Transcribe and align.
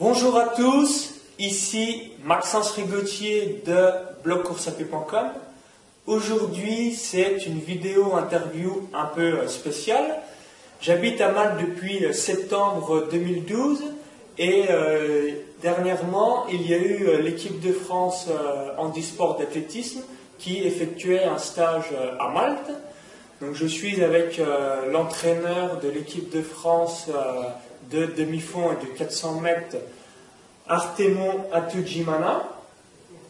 Bonjour 0.00 0.38
à 0.38 0.46
tous, 0.46 1.12
ici 1.38 2.12
Maxence 2.24 2.70
Rigotier 2.70 3.62
de 3.66 3.90
blogcoursapied.com. 4.24 5.26
Aujourd'hui, 6.06 6.94
c'est 6.94 7.44
une 7.44 7.58
vidéo 7.58 8.14
interview 8.14 8.88
un 8.94 9.04
peu 9.04 9.46
spéciale. 9.46 10.22
J'habite 10.80 11.20
à 11.20 11.32
Malte 11.32 11.60
depuis 11.60 12.14
septembre 12.14 13.08
2012 13.12 13.82
et 14.38 14.68
euh, 14.70 15.32
dernièrement, 15.60 16.46
il 16.50 16.66
y 16.66 16.72
a 16.72 16.78
eu 16.78 17.06
euh, 17.06 17.20
l'équipe 17.20 17.60
de 17.60 17.74
France 17.74 18.28
euh, 18.30 18.70
handisport 18.78 19.36
d'athlétisme 19.36 20.00
qui 20.38 20.60
effectuait 20.66 21.24
un 21.24 21.36
stage 21.36 21.90
euh, 21.92 22.16
à 22.18 22.30
Malte. 22.30 22.70
Donc 23.42 23.54
je 23.54 23.66
suis 23.66 24.02
avec 24.02 24.38
euh, 24.38 24.90
l'entraîneur 24.90 25.78
de 25.78 25.90
l'équipe 25.90 26.34
de 26.34 26.40
France 26.40 27.08
euh, 27.10 27.42
de 27.90 28.06
demi-fond 28.06 28.72
et 28.72 28.84
de 28.84 28.90
400 28.90 29.40
mètres, 29.40 29.76
Artemon 30.66 31.44
Atujimana. 31.52 32.44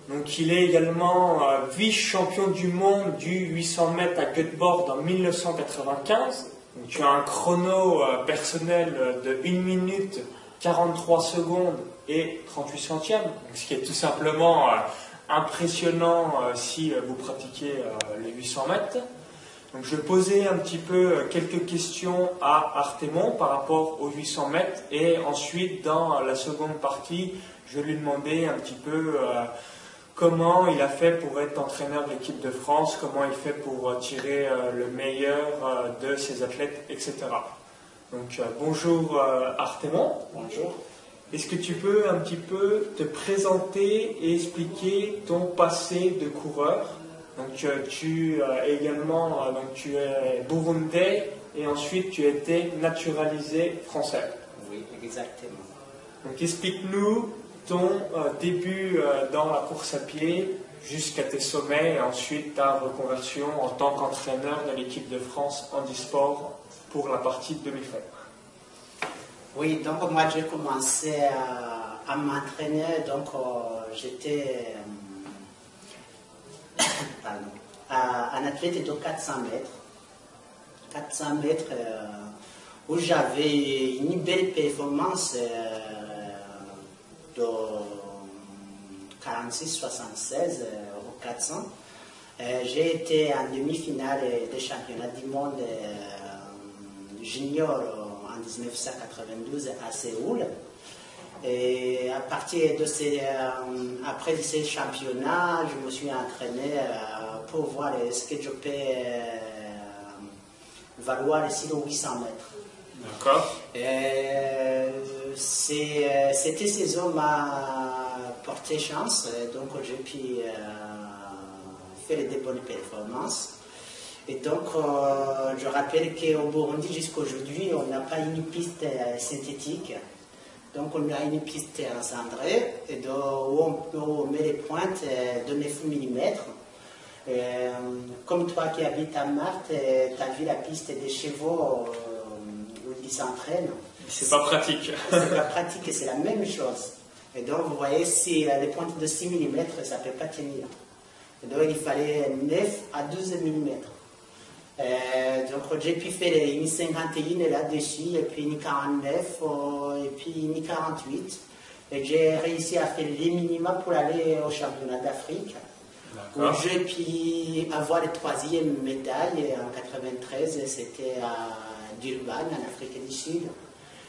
Donc 0.09 0.39
il 0.39 0.53
est 0.53 0.65
également 0.65 1.43
euh, 1.43 1.67
vice-champion 1.77 2.49
du 2.49 2.69
monde 2.69 3.17
du 3.19 3.47
800 3.47 3.93
mètres 3.93 4.21
à 4.21 4.33
Göteborg 4.33 4.91
en 4.91 4.97
1995. 5.03 6.47
Donc 6.77 6.89
tu 6.89 7.03
as 7.03 7.09
un 7.09 7.23
chrono 7.23 8.03
euh, 8.03 8.25
personnel 8.25 9.21
de 9.25 9.39
1 9.45 9.53
minute 9.61 10.21
43 10.61 11.21
secondes 11.23 11.77
et 12.09 12.41
38 12.47 12.79
centièmes, 12.79 13.23
donc 13.23 13.55
ce 13.55 13.67
qui 13.67 13.75
est 13.75 13.87
tout 13.87 13.93
simplement 13.93 14.69
euh, 14.69 14.77
impressionnant 15.31 16.33
euh, 16.43 16.53
si 16.55 16.93
euh, 16.93 17.01
vous 17.07 17.15
pratiquez 17.15 17.73
euh, 17.79 18.23
les 18.23 18.33
800 18.33 18.67
mètres. 18.69 18.99
Donc 19.73 19.85
je 19.85 19.97
vais 19.97 20.03
poser 20.03 20.49
un 20.49 20.57
petit 20.57 20.79
peu 20.79 21.13
euh, 21.13 21.29
quelques 21.31 21.65
questions 21.67 22.31
à 22.41 22.79
Artemon 22.79 23.33
par 23.33 23.51
rapport 23.51 24.01
aux 24.03 24.11
800 24.11 24.49
mètres 24.49 24.83
et 24.91 25.19
ensuite 25.19 25.85
dans 25.85 26.21
la 26.21 26.35
seconde 26.35 26.75
partie, 26.81 27.35
je 27.67 27.79
vais 27.79 27.87
lui 27.87 27.97
demander 27.97 28.47
un 28.47 28.55
petit 28.55 28.75
peu 28.75 29.17
euh, 29.21 29.45
comment 30.21 30.67
il 30.67 30.83
a 30.83 30.89
fait 30.89 31.13
pour 31.13 31.41
être 31.41 31.59
entraîneur 31.59 32.05
de 32.05 32.11
l'équipe 32.11 32.41
de 32.43 32.51
France, 32.51 32.99
comment 33.01 33.25
il 33.25 33.33
fait 33.33 33.59
pour 33.59 33.89
euh, 33.89 33.99
tirer 33.99 34.49
euh, 34.49 34.71
le 34.71 34.89
meilleur 34.89 35.49
euh, 35.65 36.13
de 36.13 36.17
ses 36.17 36.43
athlètes, 36.43 36.85
etc. 36.91 37.15
Donc 38.13 38.41
bonjour 38.59 39.21
Artemon. 39.57 40.15
Bonjour. 40.35 40.75
Est-ce 41.33 41.47
que 41.47 41.55
tu 41.55 41.75
peux 41.75 42.11
un 42.11 42.17
petit 42.17 42.35
peu 42.35 42.89
te 42.99 43.05
présenter 43.05 44.17
et 44.21 44.35
expliquer 44.35 45.23
ton 45.29 45.47
passé 45.47 46.19
de 46.21 46.29
coureur? 46.29 46.89
Donc 47.37 47.55
tu 47.89 48.43
euh, 48.43 48.65
également 48.67 49.47
euh, 49.47 49.53
donc 49.53 49.73
tu 49.75 49.97
es 49.97 50.45
burundais 50.49 51.31
et 51.57 51.67
ensuite 51.67 52.11
tu 52.11 52.27
étais 52.27 52.71
naturalisé 52.81 53.81
français. 53.87 54.31
Oui, 54.71 54.85
exactement. 55.03 55.65
Donc 56.25 56.41
explique-nous 56.41 57.33
ton 57.67 57.89
euh, 58.17 58.31
début 58.41 59.01
dans 59.33 59.47
la 59.47 59.61
course 59.69 59.95
à 59.95 60.01
pied 60.01 60.57
jusqu'à 60.85 61.23
tes 61.23 61.41
sommets 61.41 61.95
et 61.95 62.01
ensuite 62.01 62.55
ta 62.55 62.79
reconversion 62.79 63.47
en 63.63 63.69
tant 63.69 63.95
qu'entraîneur 63.95 64.65
de 64.71 64.77
l'équipe 64.77 65.09
de 65.09 65.19
France 65.19 65.71
handisport 65.73 66.59
pour 66.91 67.09
la 67.09 67.19
partie 67.19 67.55
de 67.55 67.71
demi-fond. 67.71 67.99
Oui, 69.57 69.83
donc 69.85 70.11
moi 70.11 70.29
j'ai 70.33 70.43
commencé 70.43 71.15
à, 71.25 72.13
à 72.13 72.17
m'entraîner, 72.17 73.05
donc 73.07 73.27
euh, 73.35 73.39
j'étais 73.95 74.75
euh, 74.77 74.79
un 77.91 78.47
athlète 78.47 78.85
de 78.85 78.93
400 78.93 79.33
mètres. 79.51 79.71
400 80.93 81.35
mètres 81.37 81.71
euh, 81.73 82.07
où 82.89 82.99
j'avais 82.99 83.97
une 83.97 84.21
belle 84.21 84.53
performance 84.53 85.37
euh, 85.37 85.79
de 87.37 87.43
46-76 89.25 90.33
euh, 90.33 90.99
au 90.99 91.23
400. 91.23 91.55
Euh, 92.41 92.61
j'ai 92.65 92.97
été 92.97 93.33
en 93.35 93.55
demi-finale 93.55 94.21
des 94.53 94.61
championnats 94.61 95.09
du 95.09 95.27
monde 95.27 95.61
junior 97.23 97.83
en 98.27 98.39
1992 98.41 99.71
à 99.89 99.93
Séoul. 99.93 100.47
Et 101.43 102.11
à 102.15 102.21
partir 102.21 102.79
de 102.79 102.85
ces, 102.85 103.21
euh, 103.21 103.97
après 104.07 104.37
ces 104.37 104.63
championnats, 104.63 105.67
je 105.71 105.87
me 105.87 105.91
suis 105.91 106.11
entraîné 106.11 106.75
euh, 106.75 107.31
pour 107.51 107.71
voir 107.71 107.93
ce 108.13 108.29
que 108.29 108.43
je 108.43 108.51
peux 108.51 108.69
euh, 108.69 109.27
valoir 110.99 111.47
ici 111.49 111.69
aux 111.73 111.83
800 111.85 112.21
mètres. 112.21 112.51
D'accord 113.03 113.57
Cette 115.35 116.59
saison 116.59 117.09
m'a 117.11 118.17
porté 118.45 118.79
chance, 118.79 119.29
donc 119.55 119.71
j'ai 119.83 119.95
pu 119.95 120.19
euh, 120.41 120.53
faire 122.07 122.29
des 122.29 122.39
bonnes 122.39 122.61
performances. 122.61 123.55
Et 124.29 124.35
donc, 124.35 124.69
euh, 124.77 125.55
je 125.59 125.67
rappelle 125.67 126.15
qu'au 126.15 126.49
Burundi, 126.51 126.93
jusqu'à 126.93 127.23
aujourd'hui, 127.23 127.71
on 127.75 127.91
n'a 127.91 128.01
pas 128.01 128.19
une 128.19 128.43
piste 128.45 128.85
synthétique. 129.19 129.95
Donc, 130.75 130.95
on 130.95 131.09
a 131.13 131.23
une 131.25 131.41
piste 131.41 131.81
en 131.99 132.03
cendré, 132.03 132.75
et 132.89 132.97
de- 132.97 133.09
où, 133.09 133.59
on, 133.61 133.97
où 133.97 134.23
on 134.23 134.27
met 134.27 134.43
les 134.43 134.53
pointes 134.53 135.03
euh, 135.05 135.45
de 135.49 135.55
9 135.55 135.85
mm. 135.85 136.19
Euh, 137.29 137.71
comme 138.25 138.51
toi 138.51 138.69
qui 138.69 138.83
habites 138.85 139.15
à 139.17 139.25
Marthe, 139.27 139.69
tu 139.69 140.23
as 140.23 140.29
vu 140.39 140.45
la 140.47 140.55
piste 140.55 140.91
des 140.91 141.09
chevaux 141.09 141.85
euh, 141.87 142.89
où 142.89 142.95
ils 143.03 143.11
s'entraînent. 143.11 143.69
C'est 144.09 144.29
pas 144.31 144.41
pratique. 144.41 144.91
C'est 145.11 145.31
la 145.35 145.43
pratique, 145.43 145.93
c'est 145.93 146.07
la 146.07 146.15
même 146.15 146.45
chose. 146.47 146.93
Et 147.37 147.43
donc, 147.43 147.61
vous 147.69 147.77
voyez, 147.77 148.05
si 148.05 148.45
les 148.45 148.67
pointes 148.69 148.99
de 148.99 149.07
6 149.07 149.29
mm, 149.29 149.57
ça 149.85 149.99
ne 149.99 150.05
peut 150.05 150.11
pas 150.19 150.27
tenir. 150.27 150.65
Et 151.45 151.47
donc, 151.47 151.61
il 151.69 151.77
fallait 151.77 152.33
9 152.43 152.59
à 152.93 153.03
12 153.05 153.35
mm. 153.43 153.69
Euh, 154.81 155.43
donc, 155.51 155.81
j'ai 155.81 155.93
pu 155.93 156.11
faire 156.11 156.33
une 156.35 156.67
51 156.67 157.51
là-dessus, 157.51 158.17
et 158.19 158.23
puis 158.23 158.45
une 158.45 158.59
49, 158.59 159.39
euh, 159.43 160.05
et 160.05 160.09
puis 160.09 160.33
une 160.43 160.63
48. 160.63 161.41
Et 161.93 162.05
j'ai 162.05 162.37
réussi 162.37 162.79
à 162.79 162.87
faire 162.87 163.07
les 163.07 163.31
minima 163.31 163.73
pour 163.73 163.93
aller 163.93 164.39
au 164.47 164.51
championnat 164.51 165.01
d'Afrique. 165.01 165.55
J'ai 166.63 166.81
pu 166.81 167.73
avoir 167.73 168.01
la 168.01 168.09
troisième 168.09 168.77
médaille 168.83 169.55
en 169.57 169.71
93, 169.77 170.61
c'était 170.67 171.21
à 171.23 171.57
Durban, 172.01 172.33
en 172.33 172.73
Afrique 172.73 173.07
du 173.07 173.13
Sud. 173.13 173.43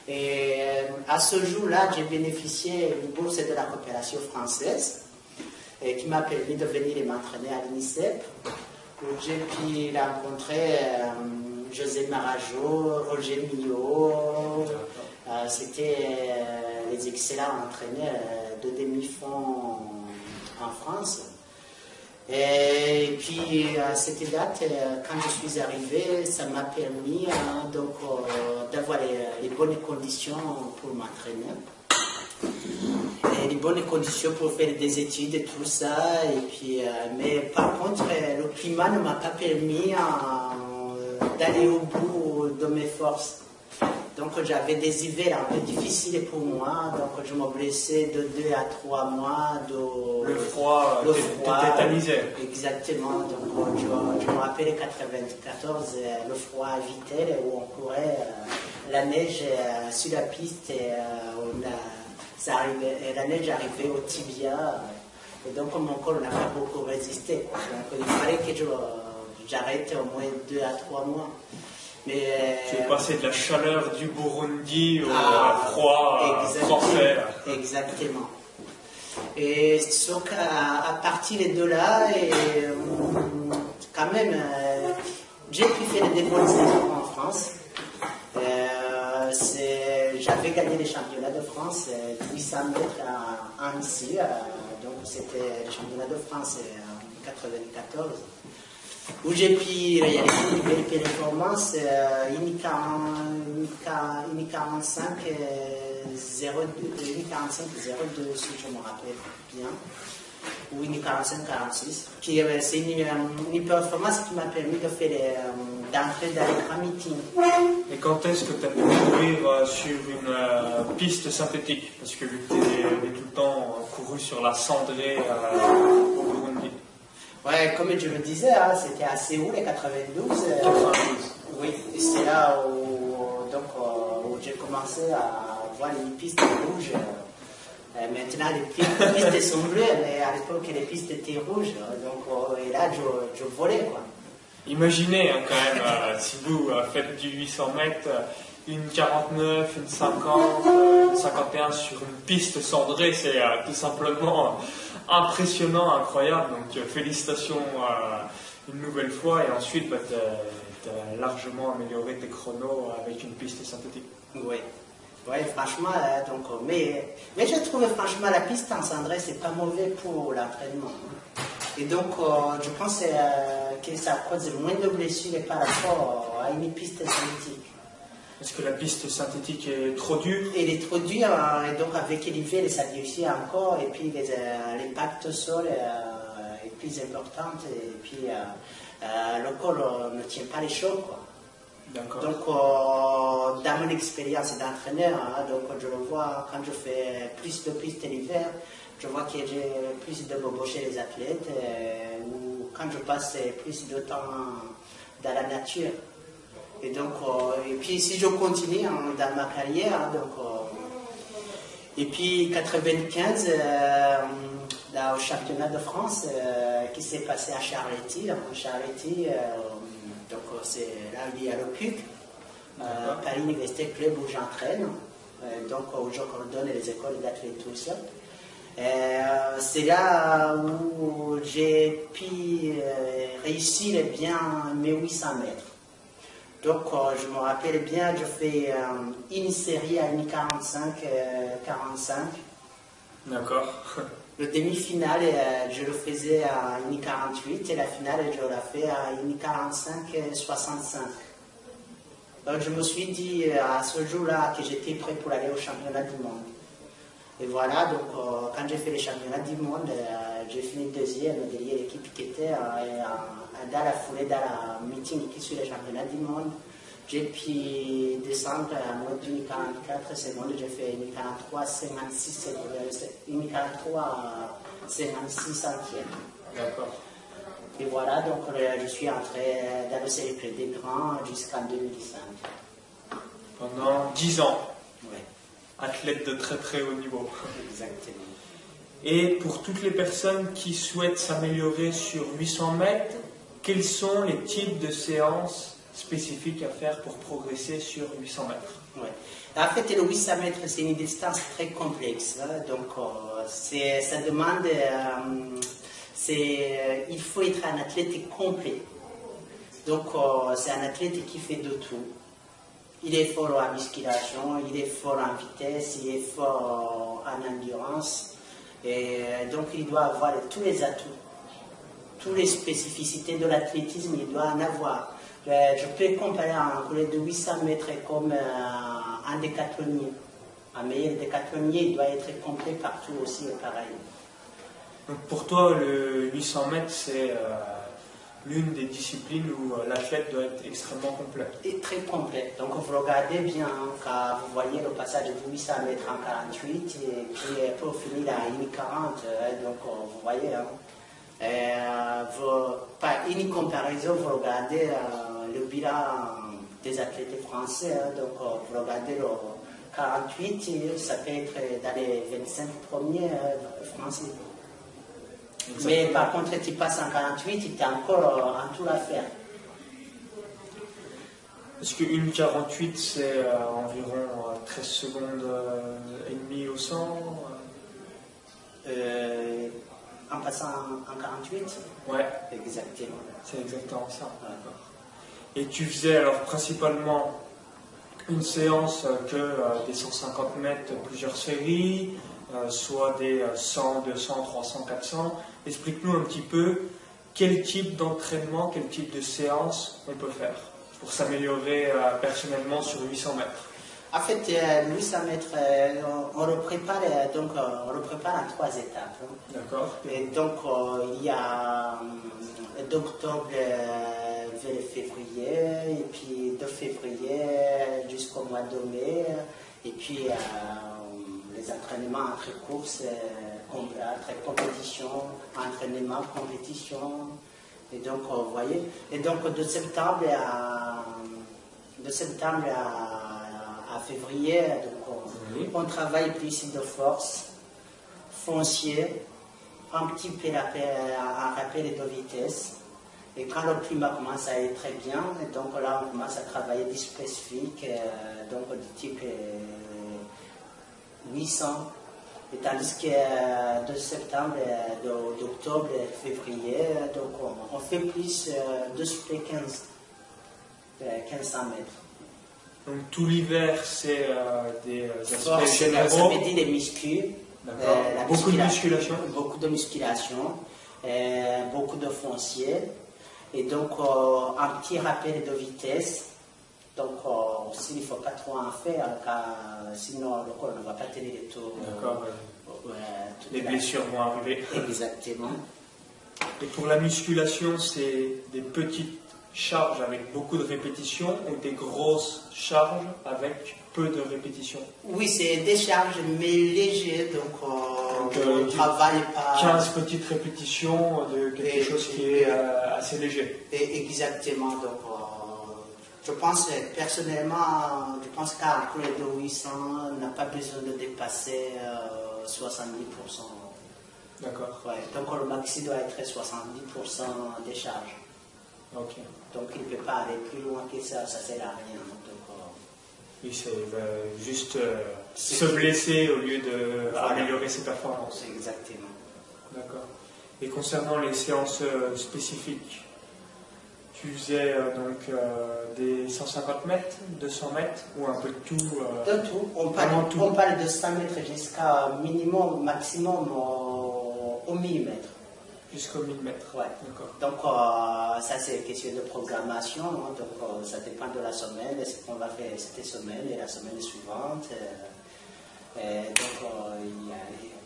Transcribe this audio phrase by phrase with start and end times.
[0.07, 5.03] Et euh, à ce jour-là, j'ai bénéficié d'une bourse de la coopération française
[5.83, 8.15] et qui m'a permis de venir et m'entraîner à l'UNICEF,
[9.19, 14.65] j'ai pu rencontrer euh, José Marajo, Roger Millot.
[15.27, 19.77] Euh, C'était euh, les excellents entraîneurs de demi-fond
[20.61, 21.21] en France.
[22.29, 24.63] Et puis à cette date,
[25.07, 27.69] quand je suis arrivé, ça m'a permis hein,
[28.71, 28.99] d'avoir
[29.41, 30.37] les bonnes conditions
[30.79, 31.51] pour m'entraîner.
[33.49, 36.23] Les bonnes conditions pour faire des études et tout ça.
[36.25, 41.67] Et puis, euh, mais par contre, euh, le climat ne m'a pas permis euh, d'aller
[41.67, 43.41] au bout de mes forces.
[44.17, 46.91] Donc j'avais des hivers un peu difficiles pour moi.
[46.95, 49.53] Donc je me blessais de 2 à 3 mois.
[49.67, 51.59] De, Le froid le froid.
[52.43, 53.19] Exactement.
[53.21, 53.81] Donc, je,
[54.25, 59.43] je me rappelle 94, euh, le froid à Vitel, où on courait euh, la neige
[59.43, 62.00] euh, sur la piste et euh, on a,
[62.43, 64.53] ça arrivait, et la neige arrivait au tibia.
[64.53, 67.47] euh, et donc, mon corps n'a pas beaucoup résisté.
[67.51, 71.29] Donc, il fallait que je- j'arrête au moins 2 à 3 mois.
[72.05, 76.79] Mais, Tu es euh, passé de la chaleur du Burundi au ah, froid euh, exactement,
[76.79, 77.17] français.
[77.47, 78.29] Exactement.
[79.37, 79.79] Et
[80.09, 82.31] donc à, à partir de là, et,
[82.65, 82.73] euh,
[83.93, 84.89] quand même, euh,
[85.51, 87.51] j'ai pu faire des bonnes saisons en France.
[88.37, 88.67] Euh,
[90.41, 91.89] j'avais gagné les championnats de France,
[92.33, 94.17] 800 mètres à Annecy.
[94.83, 98.09] donc c'était les championnats de France en 94
[99.25, 105.17] où j'ai pu réaliser une belle performance, euh, une, 45
[108.15, 109.17] 02, si je me rappelle
[109.53, 109.67] bien,
[110.73, 112.07] ou une 45 46.
[112.21, 113.05] C'est une,
[113.53, 117.91] une, performance qui m'a permis de faire euh, d'entrer dans les grands meetings.
[117.91, 121.91] Et quand est-ce que tu as pu courir euh, sur une euh, piste synthétique?
[121.99, 125.17] Parce que vu que tu es, tout le temps couru sur la cendrée
[126.17, 126.71] au Burundi.
[127.45, 130.27] Ouais, comme je le disais, hein, c'était à Séoul, les 92.
[130.27, 130.95] 92.
[131.59, 133.63] oui, c'est là où, donc,
[134.25, 136.91] où j'ai commencé à voir les pistes rouges.
[137.97, 141.73] Euh, maintenant, les pistes, sont bleues, mais à l'époque, les pistes étaient rouges.
[142.03, 143.79] Donc, euh, et là, je, je volais.
[143.79, 143.99] Quoi.
[144.67, 148.09] Imaginez hein, quand même, euh, si vous faites du 800 mètres,
[148.67, 150.65] une 49, une 50,
[151.11, 154.59] une 51 sur une piste cendrée, c'est tout simplement
[155.09, 156.51] impressionnant, incroyable.
[156.51, 157.57] Donc, félicitations
[158.73, 159.43] une nouvelle fois.
[159.45, 164.05] Et ensuite, bah, tu as, largement amélioré tes chronos avec une piste synthétique.
[164.35, 164.57] Oui.
[165.27, 169.39] Oui, franchement, euh, donc, euh, mais, mais je trouve franchement la piste en cendrée, c'est
[169.39, 170.91] pas mauvais pour l'entraînement.
[171.77, 173.03] Et donc, euh, je pense
[173.83, 177.65] que ça cause moins de blessures par rapport à une piste synthétique.
[178.41, 180.51] Est-ce que la piste synthétique est trop dure?
[180.57, 181.29] Elle est trop dure,
[181.69, 187.51] et donc avec l'hiver, ça réussit encore, et puis l'impact au sol est plus important,
[187.71, 188.25] et puis
[189.03, 191.05] le corps ne tient pas les chocs.
[191.05, 191.19] Quoi.
[191.93, 195.45] Donc, euh, dans mon expérience d'entraîneur, hein,
[195.79, 198.47] je le vois quand je fais plus de pistes l'hiver,
[198.99, 199.71] je vois que j'ai
[200.05, 204.15] plus de bobo chez les athlètes, euh, ou quand je passe plus de temps
[205.21, 205.91] dans la nature.
[206.81, 210.31] Et donc, euh, et puis si je continue hein, dans ma carrière, hein, donc,
[211.97, 213.51] et puis 95,
[214.93, 216.25] là, au championnat de France,
[216.93, 219.27] qui s'est passé à Charletti, Charletti
[220.31, 221.99] donc euh, c'est là il y a le PUC,
[222.79, 222.83] euh,
[223.23, 224.87] Paris Université Club où j'entraîne,
[225.43, 227.17] euh, donc où je coordonne les écoles
[227.63, 227.93] tout ça.
[229.59, 232.73] c'est là où j'ai pu
[233.43, 234.39] réussir bien
[234.75, 235.65] mes 800 mètres.
[236.63, 236.83] Donc,
[237.19, 238.71] je me rappelle bien, je fais
[239.31, 240.93] une série à une 45,
[241.65, 242.17] 45.
[243.25, 243.73] D'accord.
[244.39, 249.11] Le demi-finale, euh, je le faisais à 1,48 et la finale, je la fais à
[249.21, 250.99] 1,45-65.
[252.45, 255.57] Donc je me suis dit euh, à ce jour-là que j'étais prêt pour aller au
[255.57, 256.43] championnat du monde.
[257.41, 259.89] Et voilà, donc euh, quand j'ai fait les championnats du monde,
[260.49, 262.51] j'ai fini deuxième derrière l'équipe qui était
[263.71, 266.51] dans la foulée, dans la meeting qui suit les championnats du monde.
[267.07, 272.49] J'ai pu descendre à moins d'une 44 secondes, j'ai fait une 43, 56
[273.27, 276.05] une 43, 56 centièmes.
[276.55, 276.95] D'accord.
[277.79, 282.19] Et voilà, donc euh, je suis entré dans le cercle des grands jusqu'en 2005.
[283.57, 284.59] Pendant 10 ans
[285.03, 285.17] Oui.
[285.79, 287.29] Athlète de très très haut niveau.
[287.69, 288.15] Exactement.
[289.03, 293.15] Et pour toutes les personnes qui souhaitent s'améliorer sur 800 mètres,
[293.63, 299.11] quels sont les types de séances spécifique à faire pour progresser sur 800 mètres ouais.
[299.55, 302.39] En fait, le 800 mètres, c'est une distance très complexe.
[302.41, 302.63] Hein.
[302.67, 304.65] donc, euh, ça demande.
[304.65, 305.59] Euh,
[306.13, 308.81] c'est, il faut être un athlète complet.
[309.85, 312.05] Donc, euh, c'est un athlète qui fait de tout.
[313.03, 318.35] Il est fort en musculation, il est fort en vitesse, il est fort en endurance.
[318.85, 321.05] Et donc, il doit avoir tous les atouts,
[322.19, 325.10] toutes les spécificités de l'athlétisme, il doit en avoir.
[325.47, 328.35] Euh, je peux comparer un coureur de 800 mètres comme euh,
[329.27, 330.13] un décathlonier.
[330.75, 333.87] Un meilleur décathlonier, il doit être complet partout aussi, pareil.
[335.09, 337.55] Donc pour toi, le 800 mètres, c'est euh,
[338.45, 341.47] l'une des disciplines où l'athlète doit être extrêmement complet.
[341.65, 342.53] Et très complet.
[342.59, 346.97] Donc vous regardez bien, hein, quand vous voyez le passage de 800 mètres en 48,
[347.01, 350.67] et puis pour finir à 1,40, donc vous voyez, hein,
[352.99, 354.89] par une comparaison, vous regardez
[355.53, 356.51] le bilan
[356.83, 357.93] des athlètes français.
[357.93, 359.25] Hein, donc, euh, vous regardez le
[359.95, 361.53] 48, ça peut être
[361.83, 364.31] dans les 25 premiers euh, français.
[365.83, 369.23] Mais par contre, tu passes en 48, tu as encore euh, en tout à faire.
[371.81, 373.43] Est-ce qu'une 48, c'est
[373.75, 374.27] environ
[374.67, 375.51] 13 secondes
[376.29, 376.95] et demie au 100
[380.31, 382.25] En passant en 48 Ouais.
[382.51, 383.17] Exactement.
[383.43, 384.29] C'est exactement ça.
[385.55, 387.39] Et tu faisais alors principalement
[388.29, 389.55] une séance que
[389.87, 392.11] des 150 mètres, plusieurs séries,
[392.69, 395.41] soit des 100, 200, 300, 400.
[395.67, 396.83] Explique-nous un petit peu
[397.33, 400.55] quel type d'entraînement, quel type de séance on peut faire
[401.01, 401.91] pour s'améliorer
[402.21, 403.71] personnellement sur 800 mètres.
[404.13, 406.01] En fait, euh, 800 mètres, euh,
[406.35, 409.15] on, le prépare, euh, donc, euh, on le prépare en trois étapes.
[409.23, 409.33] Hein.
[409.53, 409.95] D'accord.
[410.11, 410.55] Et donc,
[411.17, 411.97] il y a
[412.89, 413.47] d'octobre
[414.63, 417.41] vers février, et puis de février
[418.09, 419.25] jusqu'au mois de mai,
[419.85, 420.27] et puis
[421.55, 423.03] les entraînements entre courses,
[423.71, 425.09] entre compétition,
[425.57, 427.29] entraînement, compétition.
[427.93, 431.03] Et donc, vous voyez, et donc de septembre à,
[431.99, 433.41] de septembre à
[433.95, 434.61] à février.
[434.83, 437.49] Donc on, travaille plus de force,
[438.31, 439.23] foncier,
[439.93, 442.77] un petit peu un rappel de vitesse.
[443.37, 445.23] Et quand le climat commence à être très bien,
[445.53, 449.21] donc là on commence à travailler des spécifiques, euh, donc du type
[451.33, 451.65] 800.
[451.65, 451.69] Euh,
[452.53, 454.55] et tandis que euh, de septembre,
[455.39, 455.87] d'octobre,
[456.21, 456.79] février,
[457.15, 457.31] donc
[457.71, 459.85] on, fait plus de 15,
[460.99, 461.85] 1500 mètres.
[462.85, 464.27] Donc tout l'hiver, c'est
[464.83, 466.09] des aspects généraux.
[466.09, 467.29] Ça veut dire des muscles.
[468.27, 469.15] Beaucoup de musculation.
[469.33, 470.55] Beaucoup de musculation,
[471.71, 472.75] beaucoup de foncier.
[473.53, 473.91] Et donc
[474.57, 476.25] un petit rappel de vitesse.
[476.95, 477.19] Donc
[477.69, 479.45] aussi, il ne faut pas trop en faire, car
[479.95, 481.73] sinon le corps ne va pas tenir les tours.
[481.85, 482.25] D'accord.
[483.51, 484.63] les blessures vont arriver.
[484.75, 485.51] Exactement.
[486.61, 489.21] Et pour la musculation, c'est des petites
[489.53, 494.79] charges avec beaucoup de répétitions ou des grosses charges avec peu de répétitions?
[495.03, 497.69] Oui, c'est des charges mais légères, donc,
[498.37, 499.57] euh, on ne euh, travaille pas.
[499.59, 503.67] 15 petites répétitions de quelque chose qui est euh, assez léger.
[503.71, 504.99] Et exactement, donc
[506.23, 509.69] je pense personnellement, je pense qu'un plus de 800
[510.19, 511.71] n'a pas besoin de dépasser
[512.45, 512.61] 70%.
[514.41, 514.81] D'accord.
[514.85, 517.23] Ouais, donc le maxi doit être 70%
[517.65, 518.15] des charges.
[518.93, 519.09] Donc
[519.75, 521.99] il ne peut pas aller plus loin que ça, ça ne sert à rien.
[523.43, 525.01] Euh, oui, c'est juste euh,
[525.35, 526.59] se blesser au lieu
[527.13, 528.43] d'améliorer ses performances.
[528.55, 529.07] Exactement.
[529.75, 530.05] D'accord.
[530.61, 533.03] Et concernant les séances euh, spécifiques,
[534.13, 535.35] tu faisais donc
[535.97, 539.69] des 150 mètres, 200 mètres ou un peu de tout De tout.
[539.75, 540.39] On parle, tout?
[540.39, 545.27] on parle de 100 mètres jusqu'à minimum, maximum au millimètre.
[545.93, 546.73] Jusqu'au 1000 mètres.
[546.73, 546.85] Ouais.
[547.41, 550.05] Donc, euh, ça, c'est une question de programmation.
[550.05, 550.35] Hein.
[550.39, 553.67] Donc, euh, ça dépend de la semaine, ce qu'on va faire cette semaine et la
[553.67, 554.69] semaine suivante.
[555.97, 556.71] Euh, donc,